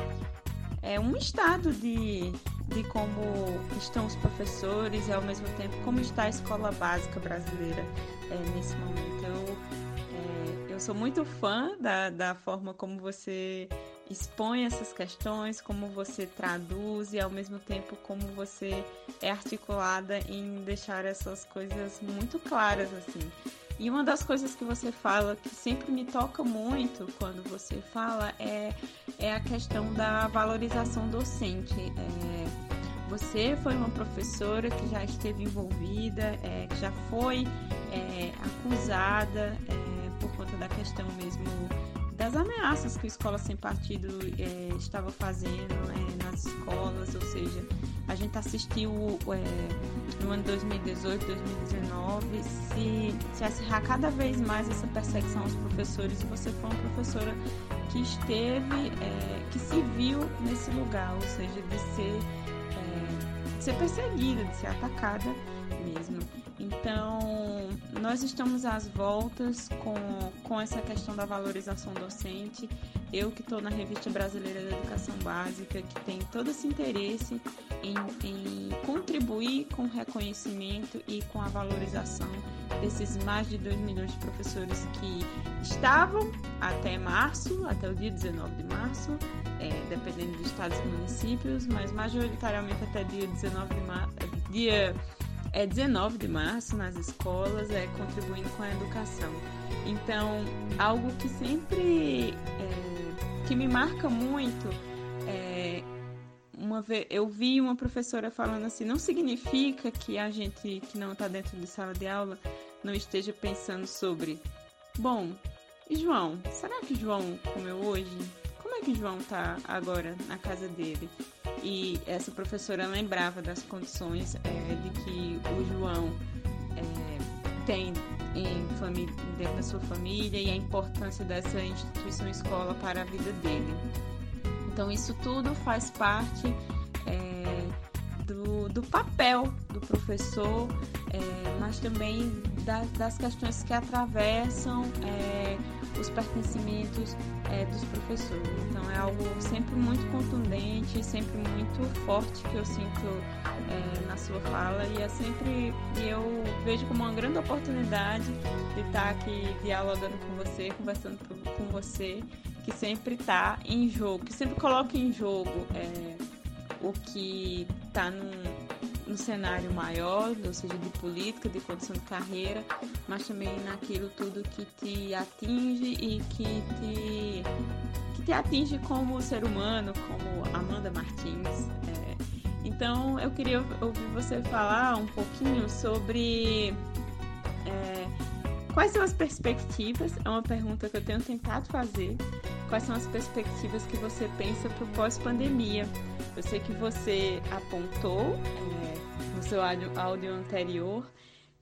[0.83, 2.33] é, um estado de,
[2.69, 3.21] de como
[3.79, 7.85] estão os professores e ao mesmo tempo como está a escola básica brasileira
[8.31, 9.25] é, nesse momento.
[9.25, 9.57] Eu,
[10.69, 13.69] é, eu sou muito fã da, da forma como você
[14.11, 18.85] expõe essas questões, como você traduz e ao mesmo tempo como você
[19.23, 23.31] é articulada em deixar essas coisas muito claras assim.
[23.79, 28.35] E uma das coisas que você fala que sempre me toca muito quando você fala
[28.39, 28.75] é,
[29.19, 31.75] é a questão da valorização docente.
[31.81, 32.71] É,
[33.09, 37.47] você foi uma professora que já esteve envolvida, é, que já foi
[37.91, 41.45] é, acusada é, por conta da questão mesmo
[42.21, 44.07] das ameaças que a escola sem partido
[44.39, 47.67] é, estava fazendo é, nas escolas, ou seja,
[48.09, 54.87] a gente assistiu é, no ano 2018, 2019 se, se acirrar cada vez mais essa
[54.89, 57.35] perseguição aos professores e você foi uma professora
[57.91, 62.19] que esteve, é, que se viu nesse lugar, ou seja, de ser,
[62.77, 65.35] é, de ser perseguida, de ser atacada
[65.87, 66.19] mesmo.
[66.59, 67.19] Então,
[68.01, 69.95] nós estamos às voltas com,
[70.43, 72.69] com essa questão da valorização docente.
[73.13, 77.41] Eu que estou na Revista Brasileira da Educação Básica, que tem todo esse interesse
[77.83, 77.95] em,
[78.27, 82.29] em contribuir com o reconhecimento e com a valorização
[82.81, 85.27] desses mais de 2 milhões de professores que
[85.63, 89.11] estavam até março, até o dia 19 de março,
[89.59, 94.15] é, dependendo de estados e municípios, mas majoritariamente até dia 19 de março,
[94.51, 94.95] dia
[95.53, 99.31] é 19 de março nas escolas, é contribuindo com a educação.
[99.87, 100.45] Então,
[100.79, 104.69] algo que sempre é, que me marca muito
[105.27, 105.83] é
[106.57, 111.13] uma vez eu vi uma professora falando assim, não significa que a gente que não
[111.13, 112.39] está dentro de sala de aula
[112.85, 114.39] não esteja pensando sobre,
[114.99, 115.31] bom,
[115.91, 118.17] João, será que João comeu hoje?
[118.71, 121.11] Como é que João está agora na casa dele?
[121.61, 126.17] E essa professora lembrava das condições é, de que o João
[126.77, 127.93] é, tem
[128.37, 128.71] em
[129.37, 133.75] dentro da sua família e a importância dessa instituição escola para a vida dele.
[134.73, 136.47] Então, isso tudo faz parte
[137.09, 137.90] é,
[138.35, 140.69] do, do, papel do professor,
[141.13, 142.31] é, mas também
[142.65, 145.59] da, das questões que atravessam é,
[145.99, 147.17] os pertencimentos
[147.51, 148.49] é, dos professores.
[148.71, 153.07] Então é algo sempre muito contundente, sempre muito forte que eu sinto
[153.69, 156.23] é, na sua fala e é sempre e eu
[156.65, 158.25] vejo como uma grande oportunidade
[158.75, 161.19] de estar aqui dialogando com você, conversando
[161.57, 162.23] com você,
[162.65, 166.17] que sempre está em jogo, que sempre coloca em jogo é,
[166.81, 168.31] o que está num
[169.11, 172.65] no cenário maior, ou seja, de política, de condição de carreira,
[173.09, 177.43] mas também naquilo tudo que te atinge e que te,
[178.15, 181.69] que te atinge como ser humano, como Amanda Martins.
[181.89, 182.17] É.
[182.65, 186.73] Então, eu queria ouvir você falar um pouquinho sobre
[187.67, 188.07] é,
[188.73, 190.13] quais são as perspectivas.
[190.25, 192.17] É uma pergunta que eu tenho tentado fazer.
[192.71, 195.89] Quais são as perspectivas que você pensa para o pós-pandemia?
[196.37, 201.05] Eu sei que você apontou é, no seu áudio, anterior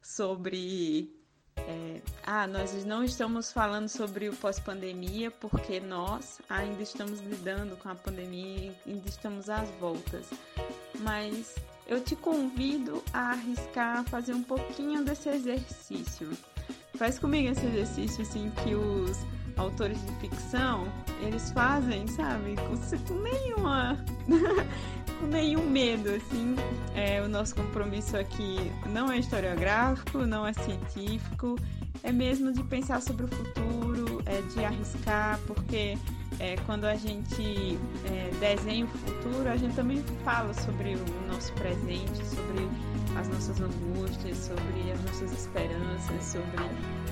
[0.03, 1.11] sobre
[1.57, 7.88] é, ah, nós não estamos falando sobre o pós-pandemia porque nós ainda estamos lidando com
[7.88, 10.29] a pandemia ainda estamos às voltas.
[11.01, 11.55] Mas
[11.87, 16.31] eu te convido a arriscar fazer um pouquinho desse exercício.
[16.97, 19.16] Faz comigo esse exercício assim que os
[19.59, 20.87] autores de ficção
[21.21, 22.55] eles fazem, sabe?
[22.57, 23.99] Com, com nenhuma.
[25.21, 26.57] com nenhum medo, assim.
[26.94, 31.57] É, o nosso compromisso aqui não é historiográfico, não é científico,
[32.03, 35.99] é mesmo de pensar sobre o futuro, é de arriscar, porque
[36.38, 41.53] é, quando a gente é, desenha o futuro, a gente também fala sobre o nosso
[41.55, 42.68] presente, sobre
[43.18, 46.64] as nossas angústias, sobre as nossas esperanças, sobre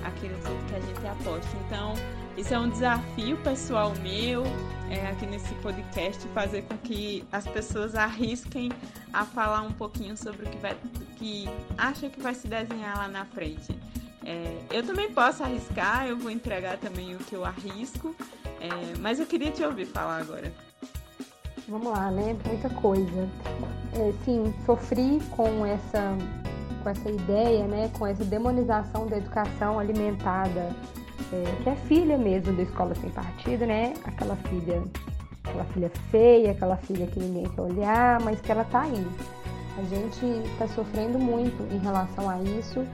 [0.04, 0.34] aquilo
[0.68, 1.56] que a gente aposta.
[1.66, 1.94] Então,
[2.36, 4.44] isso é um desafio pessoal meu
[4.90, 8.70] é, aqui nesse podcast, fazer com que as pessoas arrisquem
[9.12, 10.76] a falar um pouquinho sobre o que, vai,
[11.16, 13.76] que acha que vai se desenhar lá na frente.
[14.24, 18.14] É, eu também posso arriscar, eu vou entregar também o que eu arrisco,
[18.60, 20.52] é, mas eu queria te ouvir falar agora.
[21.68, 22.36] Vamos lá, né?
[22.44, 23.28] Muita coisa.
[23.94, 26.16] É, sim, sofri com essa,
[26.82, 27.90] com essa ideia, né?
[27.98, 30.74] Com essa demonização da educação alimentada,
[31.32, 33.94] é, que é filha mesmo da escola sem partido, né?
[34.04, 34.82] Aquela filha,
[35.44, 39.06] aquela filha feia, aquela filha que ninguém quer olhar, mas que ela tá aí.
[39.78, 42.86] A gente está sofrendo muito em relação a isso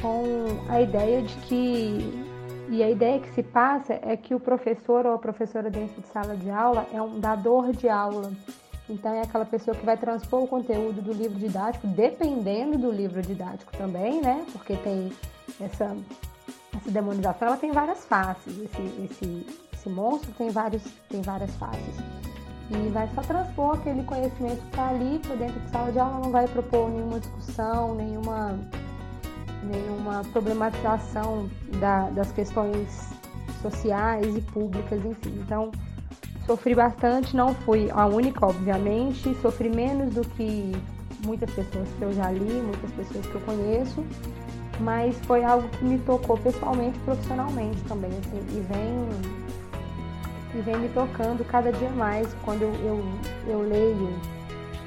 [0.00, 2.26] com a ideia de que
[2.70, 6.06] e a ideia que se passa é que o professor ou a professora dentro de
[6.06, 8.30] sala de aula é um dador de aula.
[8.88, 13.20] Então é aquela pessoa que vai transpor o conteúdo do livro didático, dependendo do livro
[13.22, 14.44] didático também, né?
[14.52, 15.12] Porque tem
[15.60, 15.96] essa,
[16.76, 18.58] essa demonização, ela tem várias faces.
[18.58, 21.96] Esse, esse, esse monstro tem, vários, tem várias faces.
[22.70, 26.20] E vai só transpor aquele conhecimento que está ali para dentro de sala de aula,
[26.20, 28.58] não vai propor nenhuma discussão, nenhuma
[29.62, 33.10] nenhuma problematização da, das questões
[33.60, 35.38] sociais e públicas, enfim.
[35.44, 35.70] Então,
[36.46, 40.72] sofri bastante, não fui a única, obviamente, sofri menos do que
[41.24, 44.04] muitas pessoas que eu já li, muitas pessoas que eu conheço,
[44.80, 49.40] mas foi algo que me tocou pessoalmente, profissionalmente também, assim, e vem
[50.52, 53.04] e vem me tocando cada dia mais quando eu, eu,
[53.46, 54.08] eu leio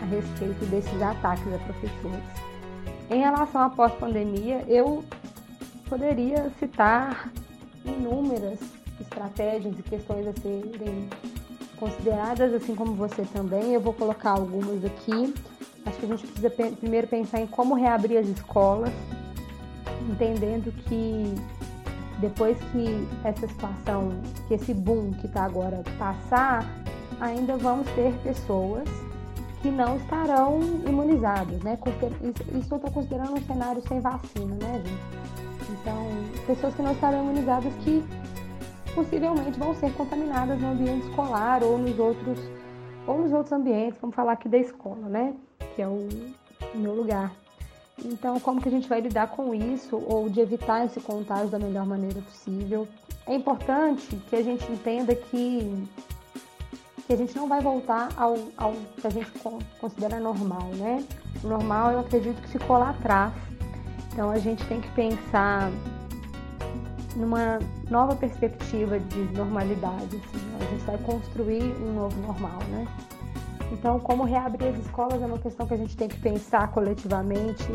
[0.01, 2.23] a respeito desses ataques a professores.
[3.10, 5.03] Em relação à pós-pandemia, eu
[5.88, 7.32] poderia citar
[7.86, 8.60] inúmeras
[8.99, 11.10] estratégias e questões a serem
[11.77, 13.73] consideradas, assim como você também.
[13.73, 15.34] Eu vou colocar algumas aqui.
[15.86, 18.91] Acho que a gente precisa primeiro pensar em como reabrir as escolas,
[20.11, 21.35] entendendo que
[22.19, 24.11] depois que essa situação,
[24.47, 26.65] que esse boom que está agora passar,
[27.19, 28.87] ainda vamos ter pessoas
[29.61, 31.77] que não estarão imunizados, né?
[32.21, 35.23] Isso eu estou considerando um cenário sem vacina, né, gente?
[35.81, 36.07] Então,
[36.45, 38.03] pessoas que não estarão imunizadas que
[38.93, 42.39] possivelmente vão ser contaminadas no ambiente escolar ou nos outros
[43.07, 45.33] ou nos outros ambientes, vamos falar aqui da escola, né?
[45.75, 46.07] Que é o
[46.75, 47.31] meu lugar.
[48.03, 51.60] Então, como que a gente vai lidar com isso ou de evitar esse contágio da
[51.60, 52.88] melhor maneira possível?
[53.27, 55.88] É importante que a gente entenda que
[57.06, 59.29] que a gente não vai voltar ao, ao que a gente
[59.79, 61.03] considera normal, né?
[61.43, 63.34] O normal eu acredito que ficou lá atrás.
[64.12, 65.69] Então a gente tem que pensar
[67.15, 70.15] numa nova perspectiva de normalidade.
[70.15, 70.56] Assim.
[70.60, 72.88] A gente vai construir um novo normal, né?
[73.73, 77.67] Então, como reabrir as escolas é uma questão que a gente tem que pensar coletivamente,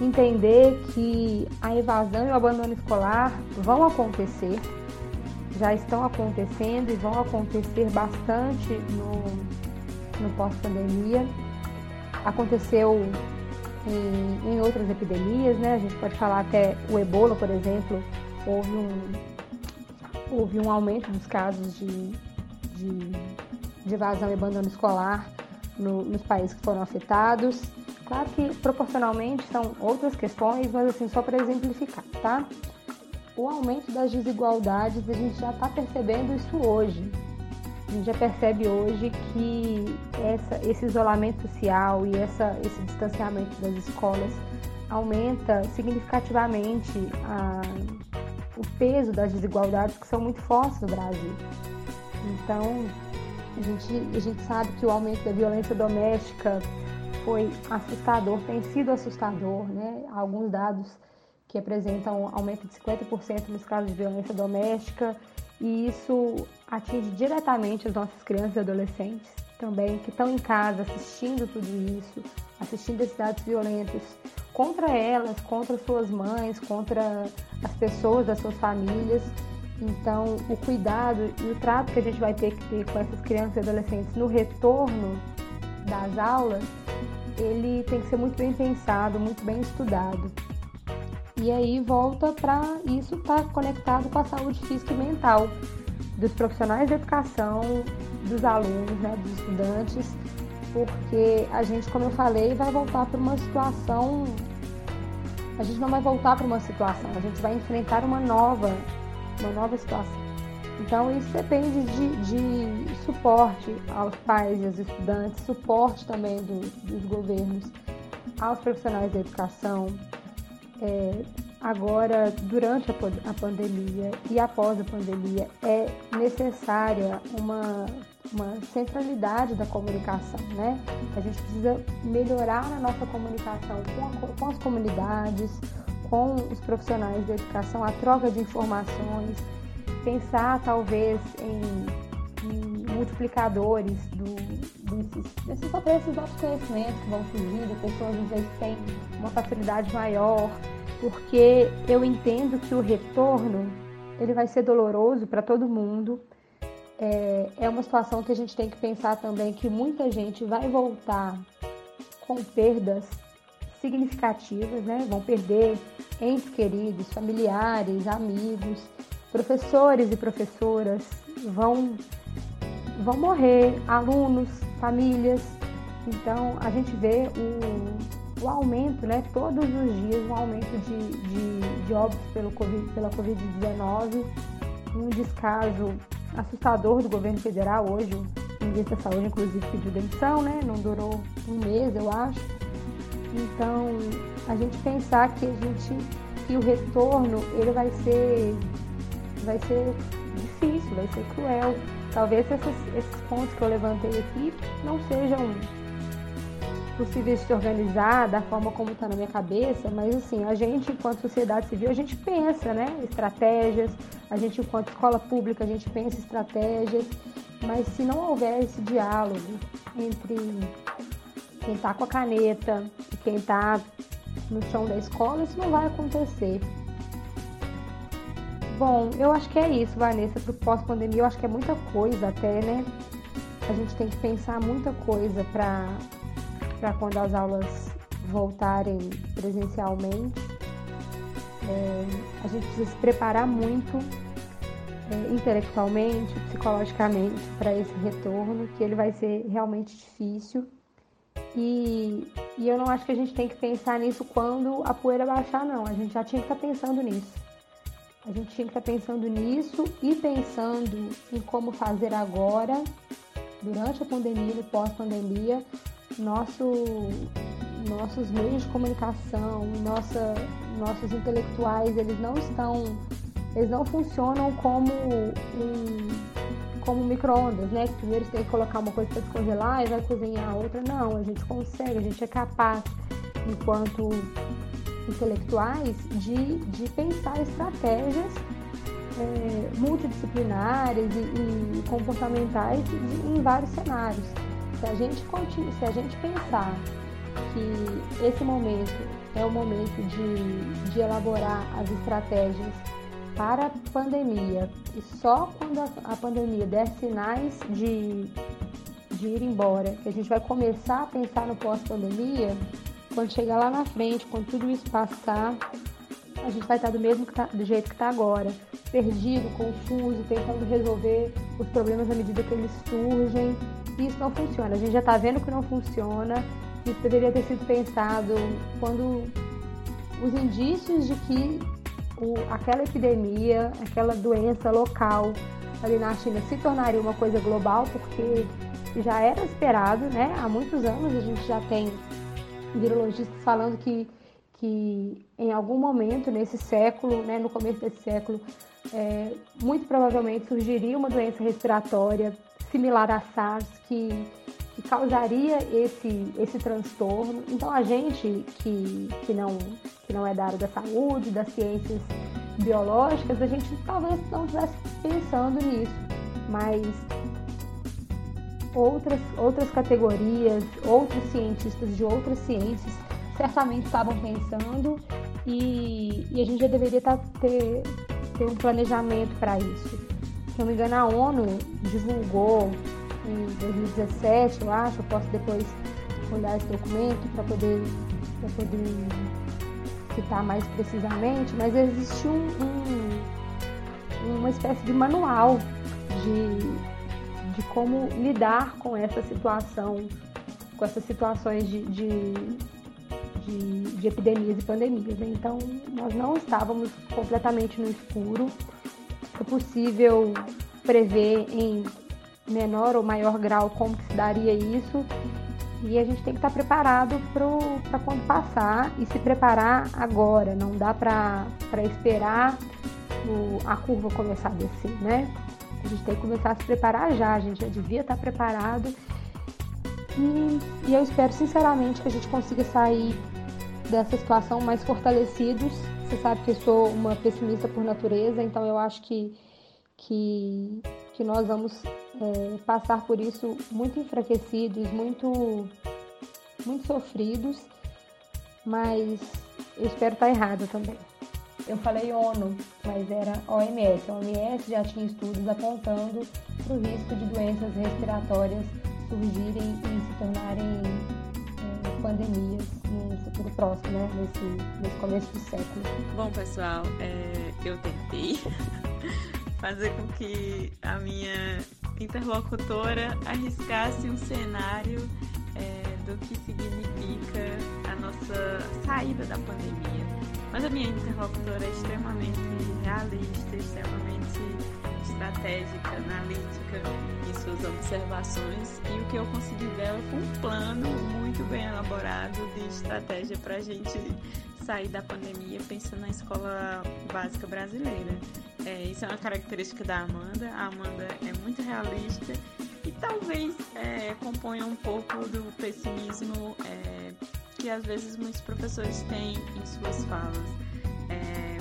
[0.00, 4.58] entender que a evasão e o abandono escolar vão acontecer,
[5.58, 11.26] já estão acontecendo e vão acontecer bastante no, no pós-pandemia.
[12.24, 13.04] Aconteceu
[13.86, 15.74] em, em, outras epidemias, né?
[15.74, 18.02] A gente pode falar até o ebola, por exemplo,
[18.46, 19.12] houve um,
[20.30, 22.12] houve um aumento dos casos de,
[22.76, 23.12] de,
[23.86, 25.26] de evasão e abandono escolar
[25.78, 27.62] no, nos países que foram afetados.
[28.04, 32.44] Claro que proporcionalmente são outras questões, mas assim, só para exemplificar, tá?
[33.36, 37.10] o aumento das desigualdades, a gente já está percebendo isso hoje.
[37.86, 39.84] A gente já percebe hoje que
[40.24, 44.32] essa, esse isolamento social e essa, esse distanciamento das escolas
[44.88, 47.60] aumenta significativamente a,
[48.56, 51.32] o peso das desigualdades que são muito fortes no Brasil.
[52.24, 52.86] Então,
[53.58, 56.60] a gente, a gente sabe que o aumento da violência doméstica
[57.24, 60.04] foi assustador, tem sido assustador, né?
[60.12, 60.90] Alguns dados
[61.48, 65.16] que apresentam um aumento de 50% nos casos de violência doméstica,
[65.60, 69.30] e isso atinge diretamente as nossas crianças e adolescentes.
[69.58, 71.66] também que estão em casa assistindo tudo
[71.98, 72.22] isso,
[72.60, 74.02] assistindo esses atos violentos
[74.52, 77.26] contra elas, contra suas mães, contra
[77.62, 79.22] as pessoas das suas famílias.
[79.80, 83.20] Então, o cuidado e o trato que a gente vai ter que ter com essas
[83.20, 85.20] crianças e adolescentes no retorno
[85.84, 86.64] das aulas,
[87.38, 90.32] ele tem que ser muito bem pensado, muito bem estudado.
[91.38, 95.48] E aí volta para isso estar tá conectado com a saúde física e mental
[96.16, 97.60] dos profissionais de educação,
[98.26, 100.16] dos alunos, né, dos estudantes,
[100.72, 104.24] porque a gente, como eu falei, vai voltar para uma situação.
[105.58, 108.74] A gente não vai voltar para uma situação, a gente vai enfrentar uma nova,
[109.40, 110.26] uma nova situação.
[110.80, 117.04] Então isso depende de, de suporte aos pais e aos estudantes, suporte também do, dos
[117.04, 117.64] governos
[118.40, 119.86] aos profissionais da educação,
[120.82, 121.22] é,
[121.60, 127.86] agora, durante a, pandemia e após a pandemia, é necessária uma,
[128.32, 130.78] uma centralidade da comunicação, né?
[131.16, 135.50] A gente precisa melhorar a nossa comunicação com, a, com as comunidades,
[136.08, 139.36] com os profissionais da educação, a troca de informações,
[140.04, 144.34] pensar talvez em, em multiplicadores do,
[144.94, 148.76] desses, desses, sobre esses novos conhecimentos que vão surgindo, pessoas às vezes têm
[149.18, 150.50] uma facilidade maior,
[151.00, 153.70] porque eu entendo que o retorno
[154.20, 156.20] ele vai ser doloroso para todo mundo.
[156.98, 160.66] É, é uma situação que a gente tem que pensar também que muita gente vai
[160.68, 161.38] voltar
[162.26, 163.04] com perdas
[163.80, 165.06] significativas, né?
[165.08, 165.78] Vão perder
[166.20, 168.82] entes queridos, familiares, amigos,
[169.32, 171.02] professores e professoras
[171.52, 171.94] vão
[173.04, 174.48] vão morrer, alunos,
[174.80, 175.42] famílias.
[176.06, 180.98] Então a gente vê o o aumento, né, todos os dias, um aumento de,
[181.28, 184.24] de, de óbitos pelo COVID, pela Covid-19,
[184.94, 185.94] um descaso
[186.36, 191.20] assustador do governo federal hoje, o ministro da Saúde, inclusive, pediu demissão, né, não durou
[191.48, 192.40] um mês, eu acho.
[193.36, 193.88] Então,
[194.48, 196.06] a gente pensar que a gente,
[196.46, 198.54] que o retorno, ele vai ser,
[199.44, 199.94] vai ser
[200.34, 201.74] difícil, vai ser cruel.
[202.12, 204.52] Talvez esses, esses pontos que eu levantei aqui
[204.84, 205.54] não sejam
[206.96, 210.90] possíveis de se organizar da forma como está na minha cabeça, mas assim, a gente,
[210.90, 212.86] enquanto sociedade civil, a gente pensa, né?
[213.04, 213.90] Estratégias,
[214.30, 217.04] a gente, enquanto escola pública, a gente pensa estratégias,
[217.62, 219.58] mas se não houver esse diálogo
[219.98, 220.36] entre
[221.66, 223.80] quem está com a caneta e quem está
[224.50, 226.60] no chão da escola, isso não vai acontecer.
[228.78, 231.22] Bom, eu acho que é isso, Vanessa, para o pós-pandemia.
[231.22, 232.84] Eu acho que é muita coisa até, né?
[233.68, 237.90] A gente tem que pensar muita coisa para quando as aulas
[238.30, 238.98] voltarem
[239.34, 240.40] presencialmente.
[241.68, 242.04] É,
[242.44, 243.98] a gente precisa se preparar muito
[245.10, 250.75] é, intelectualmente, psicologicamente para esse retorno, que ele vai ser realmente difícil.
[251.56, 255.24] E, e, eu não acho que a gente tem que pensar nisso quando a poeira
[255.24, 255.86] baixar, não.
[255.86, 257.32] A gente já tinha que estar tá pensando nisso.
[258.26, 262.82] A gente tinha que estar tá pensando nisso e pensando em como fazer agora,
[263.62, 265.64] durante a pandemia e pós-pandemia,
[266.18, 266.84] nosso,
[267.88, 270.34] nossos meios de comunicação, nossa,
[270.78, 272.84] nossos intelectuais, eles não estão,
[273.54, 276.25] eles não funcionam como um
[276.86, 277.86] como micro-ondas, né?
[277.98, 280.80] Primeiro você tem que colocar uma coisa para descongelar e vai cozinhar a outra.
[280.86, 282.82] Não, a gente consegue, a gente é capaz,
[283.46, 284.10] enquanto
[285.08, 288.32] intelectuais, de, de pensar estratégias
[289.18, 292.80] é, multidisciplinares e, e comportamentais
[293.24, 294.26] em vários cenários.
[294.80, 296.72] Se a gente continue, se a gente pensar
[297.52, 298.92] que esse momento
[299.34, 302.72] é o momento de, de elaborar as estratégias
[303.36, 308.24] para a pandemia e só quando a, a pandemia der sinais de,
[309.12, 312.56] de ir embora, que a gente vai começar a pensar no pós-pandemia,
[313.14, 315.54] quando chegar lá na frente, quando tudo isso passar,
[316.44, 318.52] a gente vai estar do mesmo tá, do jeito que está agora,
[318.90, 323.56] perdido, confuso, tentando resolver os problemas à medida que eles surgem
[324.04, 324.74] isso não funciona.
[324.74, 326.44] A gente já está vendo que não funciona.
[326.84, 328.34] Isso deveria ter sido pensado
[328.78, 329.24] quando
[330.22, 331.58] os indícios de que
[332.18, 335.32] o, aquela epidemia, aquela doença local
[335.82, 338.46] ali na China se tornaria uma coisa global, porque
[339.02, 340.34] já era esperado, né?
[340.38, 341.92] Há muitos anos a gente já tem
[342.74, 344.08] virologistas falando que,
[344.54, 348.40] que em algum momento nesse século, né, no começo desse século,
[348.92, 352.36] é, muito provavelmente surgiria uma doença respiratória
[352.70, 354.08] similar à SARS que,
[354.76, 357.42] que causaria esse, esse transtorno.
[357.48, 359.56] Então a gente que, que, não,
[360.06, 362.00] que não é da área da saúde, das ciências
[362.58, 365.92] biológicas, a gente talvez não estivesse pensando nisso.
[366.50, 366.86] Mas
[368.74, 372.92] outras, outras categorias, outros cientistas de outras ciências
[373.36, 375.00] certamente estavam pensando
[375.46, 377.82] e, e a gente já deveria tá, ter,
[378.36, 379.88] ter um planejamento para isso.
[380.52, 382.70] Se não me engano, a ONU divulgou
[383.26, 385.64] em 2017, eu acho, eu posso depois
[386.32, 387.82] olhar esse documento para poder,
[388.56, 389.06] poder
[390.14, 392.48] citar mais precisamente, mas existe um,
[394.24, 395.58] um, uma espécie de manual
[396.22, 400.06] de, de como lidar com essa situação,
[400.76, 402.08] com essas situações de, de,
[403.46, 405.18] de, de epidemias e pandemias.
[405.18, 405.32] Né?
[405.34, 405.58] Então,
[405.92, 408.48] nós não estávamos completamente no escuro.
[409.38, 410.32] É possível
[410.82, 411.84] prever em
[412.48, 415.04] menor ou maior grau como que se daria isso
[415.82, 420.54] e a gente tem que estar preparado para quando passar e se preparar agora.
[420.54, 421.46] Não dá para
[421.84, 422.58] esperar
[423.26, 425.30] o, a curva começar a descer, né?
[425.84, 427.34] A gente tem que começar a se preparar já.
[427.34, 428.92] A gente já devia estar preparado.
[430.18, 433.14] E, e eu espero sinceramente que a gente consiga sair
[433.90, 435.72] dessa situação mais fortalecidos.
[436.08, 439.34] Você sabe que eu sou uma pessimista por natureza, então eu acho que,
[439.96, 440.80] que,
[441.14, 441.82] que nós vamos
[442.20, 445.68] é, passar por isso muito enfraquecidos, muito,
[446.64, 447.58] muito sofridos,
[448.64, 449.20] mas
[449.76, 450.96] eu espero estar errado também.
[451.68, 454.08] Eu falei ONU, mas era OMS.
[454.08, 456.24] A OMS já tinha estudos apontando
[456.64, 458.64] para o risco de doenças respiratórias
[459.08, 460.82] surgirem e se tornarem
[461.58, 464.10] é, pandemias no futuro próximo, né?
[464.14, 465.82] nesse, nesse começo do século.
[466.16, 468.38] Bom, pessoal, é, eu tentei
[469.58, 471.60] fazer com que a minha
[472.00, 475.08] interlocutora arriscasse um cenário
[475.54, 480.06] é, do que significa a nossa saída da pandemia.
[480.52, 482.38] Mas a minha interlocutora é extremamente
[482.84, 486.82] realista, extremamente estratégica, analítica
[487.28, 490.88] em suas observações e o que eu consegui dela foi um plano
[491.20, 493.98] muito bem elaborado de estratégia para a gente
[494.64, 496.82] sair da pandemia pensando na escola
[497.12, 498.16] básica brasileira.
[498.64, 500.50] É, isso é uma característica da Amanda.
[500.50, 502.32] A Amanda é muito realista
[502.84, 507.12] e talvez é, componha um pouco do pessimismo é,
[507.58, 510.36] que às vezes muitos professores têm em suas falas.
[511.08, 511.58] É,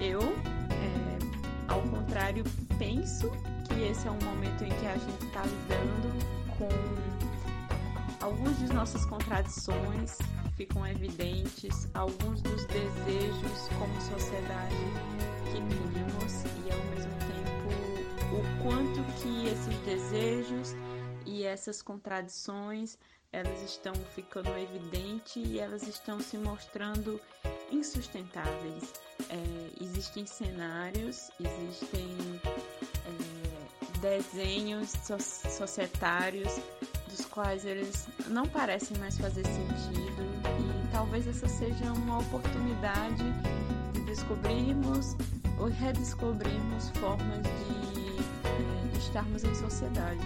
[0.00, 0.61] eu, é,
[1.72, 2.44] ao contrário,
[2.78, 3.30] penso
[3.66, 6.12] que esse é um momento em que a gente está lidando
[6.58, 10.18] com algumas de nossas contradições,
[10.54, 14.76] ficam evidentes alguns dos desejos como sociedade
[15.46, 20.76] que tínhamos e ao mesmo tempo o quanto que esses desejos
[21.24, 22.98] e essas contradições
[23.32, 27.20] elas estão ficando evidentes e elas estão se mostrando
[27.70, 28.92] insustentáveis.
[29.30, 32.40] É, existem cenários, existem
[33.06, 34.90] é, desenhos
[35.48, 36.60] societários
[37.08, 40.22] dos quais eles não parecem mais fazer sentido
[40.60, 43.24] e talvez essa seja uma oportunidade
[43.94, 45.16] de descobrirmos
[45.58, 50.20] ou redescobrirmos formas de é, estarmos em sociedade.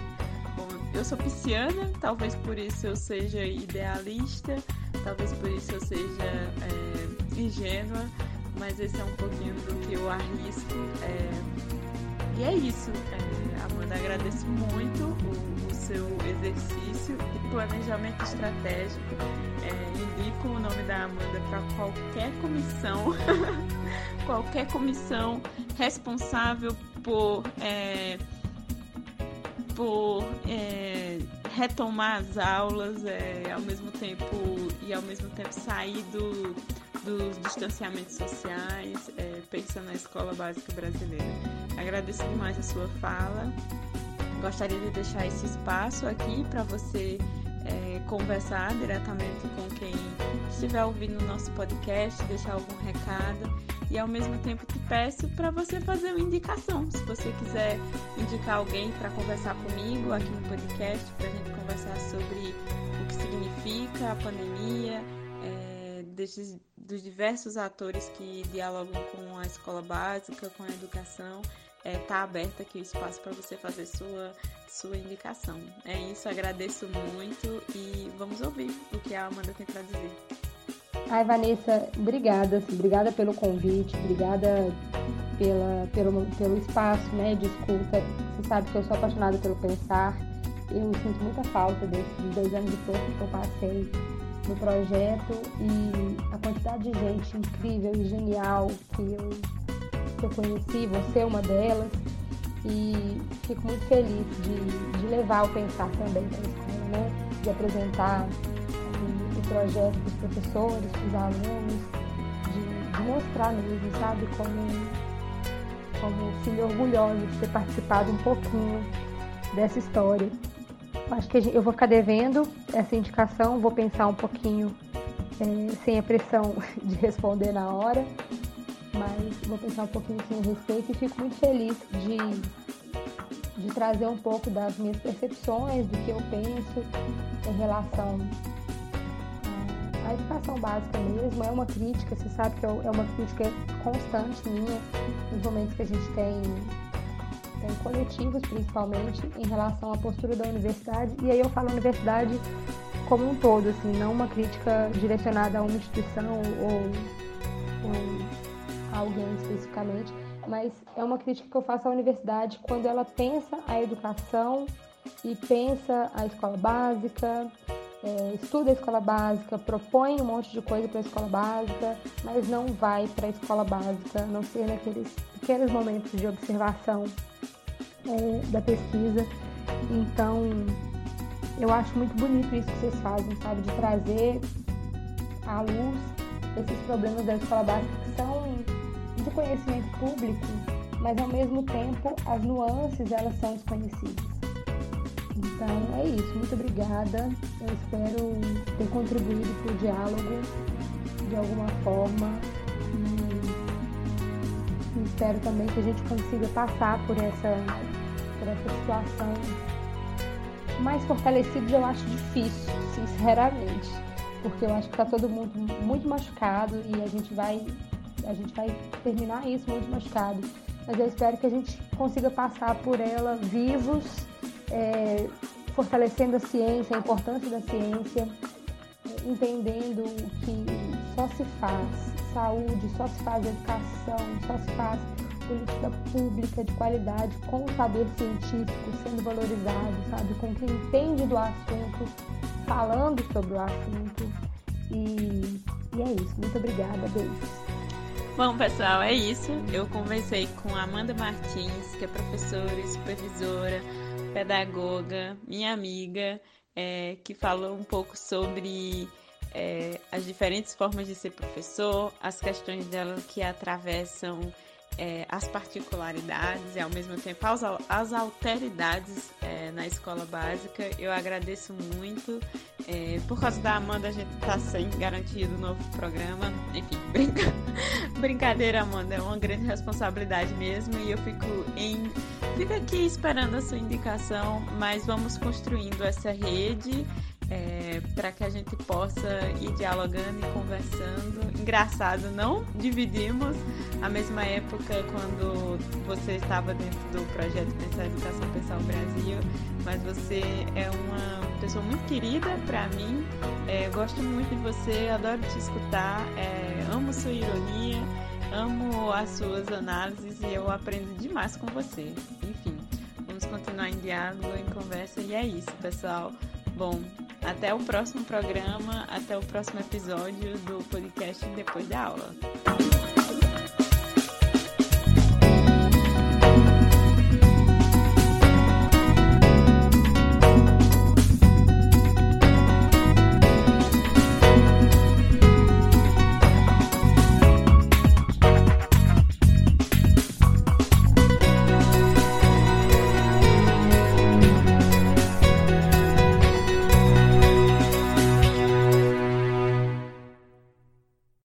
[0.97, 4.57] Eu sou pisciana, talvez por isso eu seja idealista,
[5.03, 8.09] talvez por isso eu seja é, ingênua,
[8.57, 10.73] mas esse é um pouquinho do que eu arrisco.
[11.03, 12.89] É, e é isso.
[12.89, 19.15] É, Amanda, agradeço muito o, o seu exercício de planejamento estratégico.
[19.63, 23.13] É, indico o nome da Amanda para qualquer comissão,
[24.25, 25.39] qualquer comissão
[25.77, 28.17] responsável por, é,
[29.77, 31.19] por é,
[31.55, 34.25] retomar as aulas é, ao mesmo tempo
[34.85, 36.53] e ao mesmo tempo sair do,
[37.05, 41.23] dos distanciamentos sociais, é, pensando na escola básica brasileira.
[41.77, 43.53] Agradeço demais a sua fala
[44.41, 47.17] gostaria de deixar esse espaço aqui para você
[47.65, 49.93] é, conversar diretamente com quem
[50.49, 55.51] estiver ouvindo o nosso podcast, deixar algum recado e ao mesmo tempo te peço para
[55.51, 56.89] você fazer uma indicação.
[56.91, 57.77] Se você quiser
[58.17, 62.55] indicar alguém para conversar comigo aqui no podcast, para a gente conversar sobre
[63.01, 65.01] o que significa a pandemia,
[65.43, 71.41] é, desses, dos diversos atores que dialogam com a escola básica, com a educação
[71.85, 74.33] está é, aberto aqui o espaço para você fazer sua,
[74.67, 75.59] sua indicação.
[75.85, 80.36] É isso, agradeço muito e vamos ouvir o que a Amanda tem para dizer.
[81.09, 84.69] Ai, Vanessa, obrigada, assim, obrigada pelo convite, obrigada
[85.37, 88.01] pela, pelo, pelo espaço né, de escuta.
[88.35, 90.17] Você sabe que eu sou apaixonada pelo pensar.
[90.69, 93.91] Eu sinto muita falta desses dois anos de pouco que eu passei
[94.49, 99.29] no projeto e a quantidade de gente incrível e genial que eu
[100.17, 101.91] que eu conheci, você é uma delas.
[102.65, 107.11] e fico muito feliz de, de levar o pensar também para a escola, né?
[107.43, 108.27] De apresentar
[109.47, 111.81] projeto para os professores, os alunos,
[112.53, 114.89] de, de, mostrar mesmo, sabe, como,
[115.99, 118.83] como filho orgulhoso de ter participado um pouquinho
[119.55, 120.29] dessa história.
[121.09, 124.75] Acho que eu vou ficar devendo essa indicação, vou pensar um pouquinho
[125.39, 128.05] é, sem a pressão de responder na hora,
[128.93, 134.17] mas vou pensar um pouquinho sem respeito e fico muito feliz de, de trazer um
[134.17, 136.85] pouco das minhas percepções, do que eu penso
[137.47, 138.19] em relação
[140.07, 141.43] à educação básica mesmo.
[141.43, 143.45] É uma crítica, você sabe que é, é uma crítica
[143.83, 144.81] constante minha
[145.31, 146.41] nos momentos que a gente tem
[147.59, 152.39] tem coletivos principalmente em relação à postura da universidade e aí eu falo universidade
[153.09, 157.17] como um todo assim não uma crítica direcionada a uma instituição ou, ou
[158.97, 160.13] alguém especificamente,
[160.47, 164.65] mas é uma crítica que eu faço à universidade quando ela pensa a educação
[165.23, 167.47] e pensa a escola básica,
[168.03, 172.47] é, estuda a escola básica, propõe um monte de coisa para a escola básica, mas
[172.47, 175.07] não vai para a escola básica, a não ser naqueles
[175.39, 177.05] pequenos momentos de observação
[178.05, 179.25] é, da pesquisa.
[179.89, 180.43] Então,
[181.59, 184.41] eu acho muito bonito isso que vocês fazem, sabe, de trazer
[185.47, 185.97] à luz
[186.57, 188.47] esses problemas da escola básica que são
[189.15, 190.45] de conhecimento público,
[190.99, 194.36] mas ao mesmo tempo as nuances elas são desconhecidas.
[195.37, 197.29] Então é isso, muito obrigada.
[197.61, 198.37] Eu espero
[198.77, 200.41] ter contribuído para o diálogo
[201.29, 202.39] de alguma forma
[204.95, 207.57] e, espero também que a gente consiga passar por essa,
[208.39, 209.33] por essa situação
[210.81, 213.89] mais fortalecidos eu acho difícil, sinceramente,
[214.43, 215.51] porque eu acho que está todo mundo
[215.83, 217.65] muito machucado e a gente vai
[218.25, 220.41] a gente vai terminar isso muito machucado.
[220.85, 224.03] Mas eu espero que a gente consiga passar por ela vivos,
[224.71, 225.27] é,
[225.73, 228.27] fortalecendo a ciência, a importância da ciência,
[229.25, 230.03] entendendo
[230.41, 230.65] que
[231.15, 231.87] só se faz
[232.33, 234.99] saúde, só se faz educação, só se faz
[235.47, 240.33] política pública de qualidade com o saber científico sendo valorizado, sabe?
[240.35, 242.05] Com quem entende do assunto,
[242.65, 244.31] falando sobre o assunto.
[244.91, 245.61] E,
[245.95, 246.35] e é isso.
[246.37, 247.67] Muito obrigada, beijos.
[248.35, 249.51] Bom, pessoal, é isso.
[249.73, 253.81] Eu conversei com Amanda Martins, que é professora e supervisora,
[254.37, 256.39] pedagoga, minha amiga,
[256.75, 259.09] é, que falou um pouco sobre
[259.51, 264.39] é, as diferentes formas de ser professor, as questões dela que atravessam
[264.97, 270.89] é, as particularidades e ao mesmo tempo as, as alteridades é, na escola básica.
[270.97, 272.39] Eu agradeço muito.
[272.87, 276.51] É, por causa da Amanda, a gente está sem garantido o novo programa.
[276.73, 277.53] Enfim, brinca...
[278.19, 280.97] brincadeira, Amanda, é uma grande responsabilidade mesmo.
[280.99, 281.45] E eu fico
[281.75, 282.11] em.
[282.55, 287.05] Fico aqui esperando a sua indicação, mas vamos construindo essa rede
[287.49, 291.59] é, para que a gente possa ir dialogando e conversando.
[291.59, 293.55] Engraçado, não dividimos
[294.01, 299.37] a mesma época quando você estava dentro do projeto Pensar Educação o Brasil,
[299.83, 300.41] mas você
[300.75, 303.25] é uma pessoa muito querida para mim.
[303.67, 307.97] É, gosto muito de você, adoro te escutar, é, amo sua ironia,
[308.53, 312.13] amo as suas análises e eu aprendo demais com você.
[312.43, 312.77] Enfim,
[313.25, 316.31] vamos continuar em diálogo, em conversa e é isso, pessoal.
[316.75, 317.01] Bom,
[317.47, 322.86] até o próximo programa, até o próximo episódio do podcast Depois da Aula.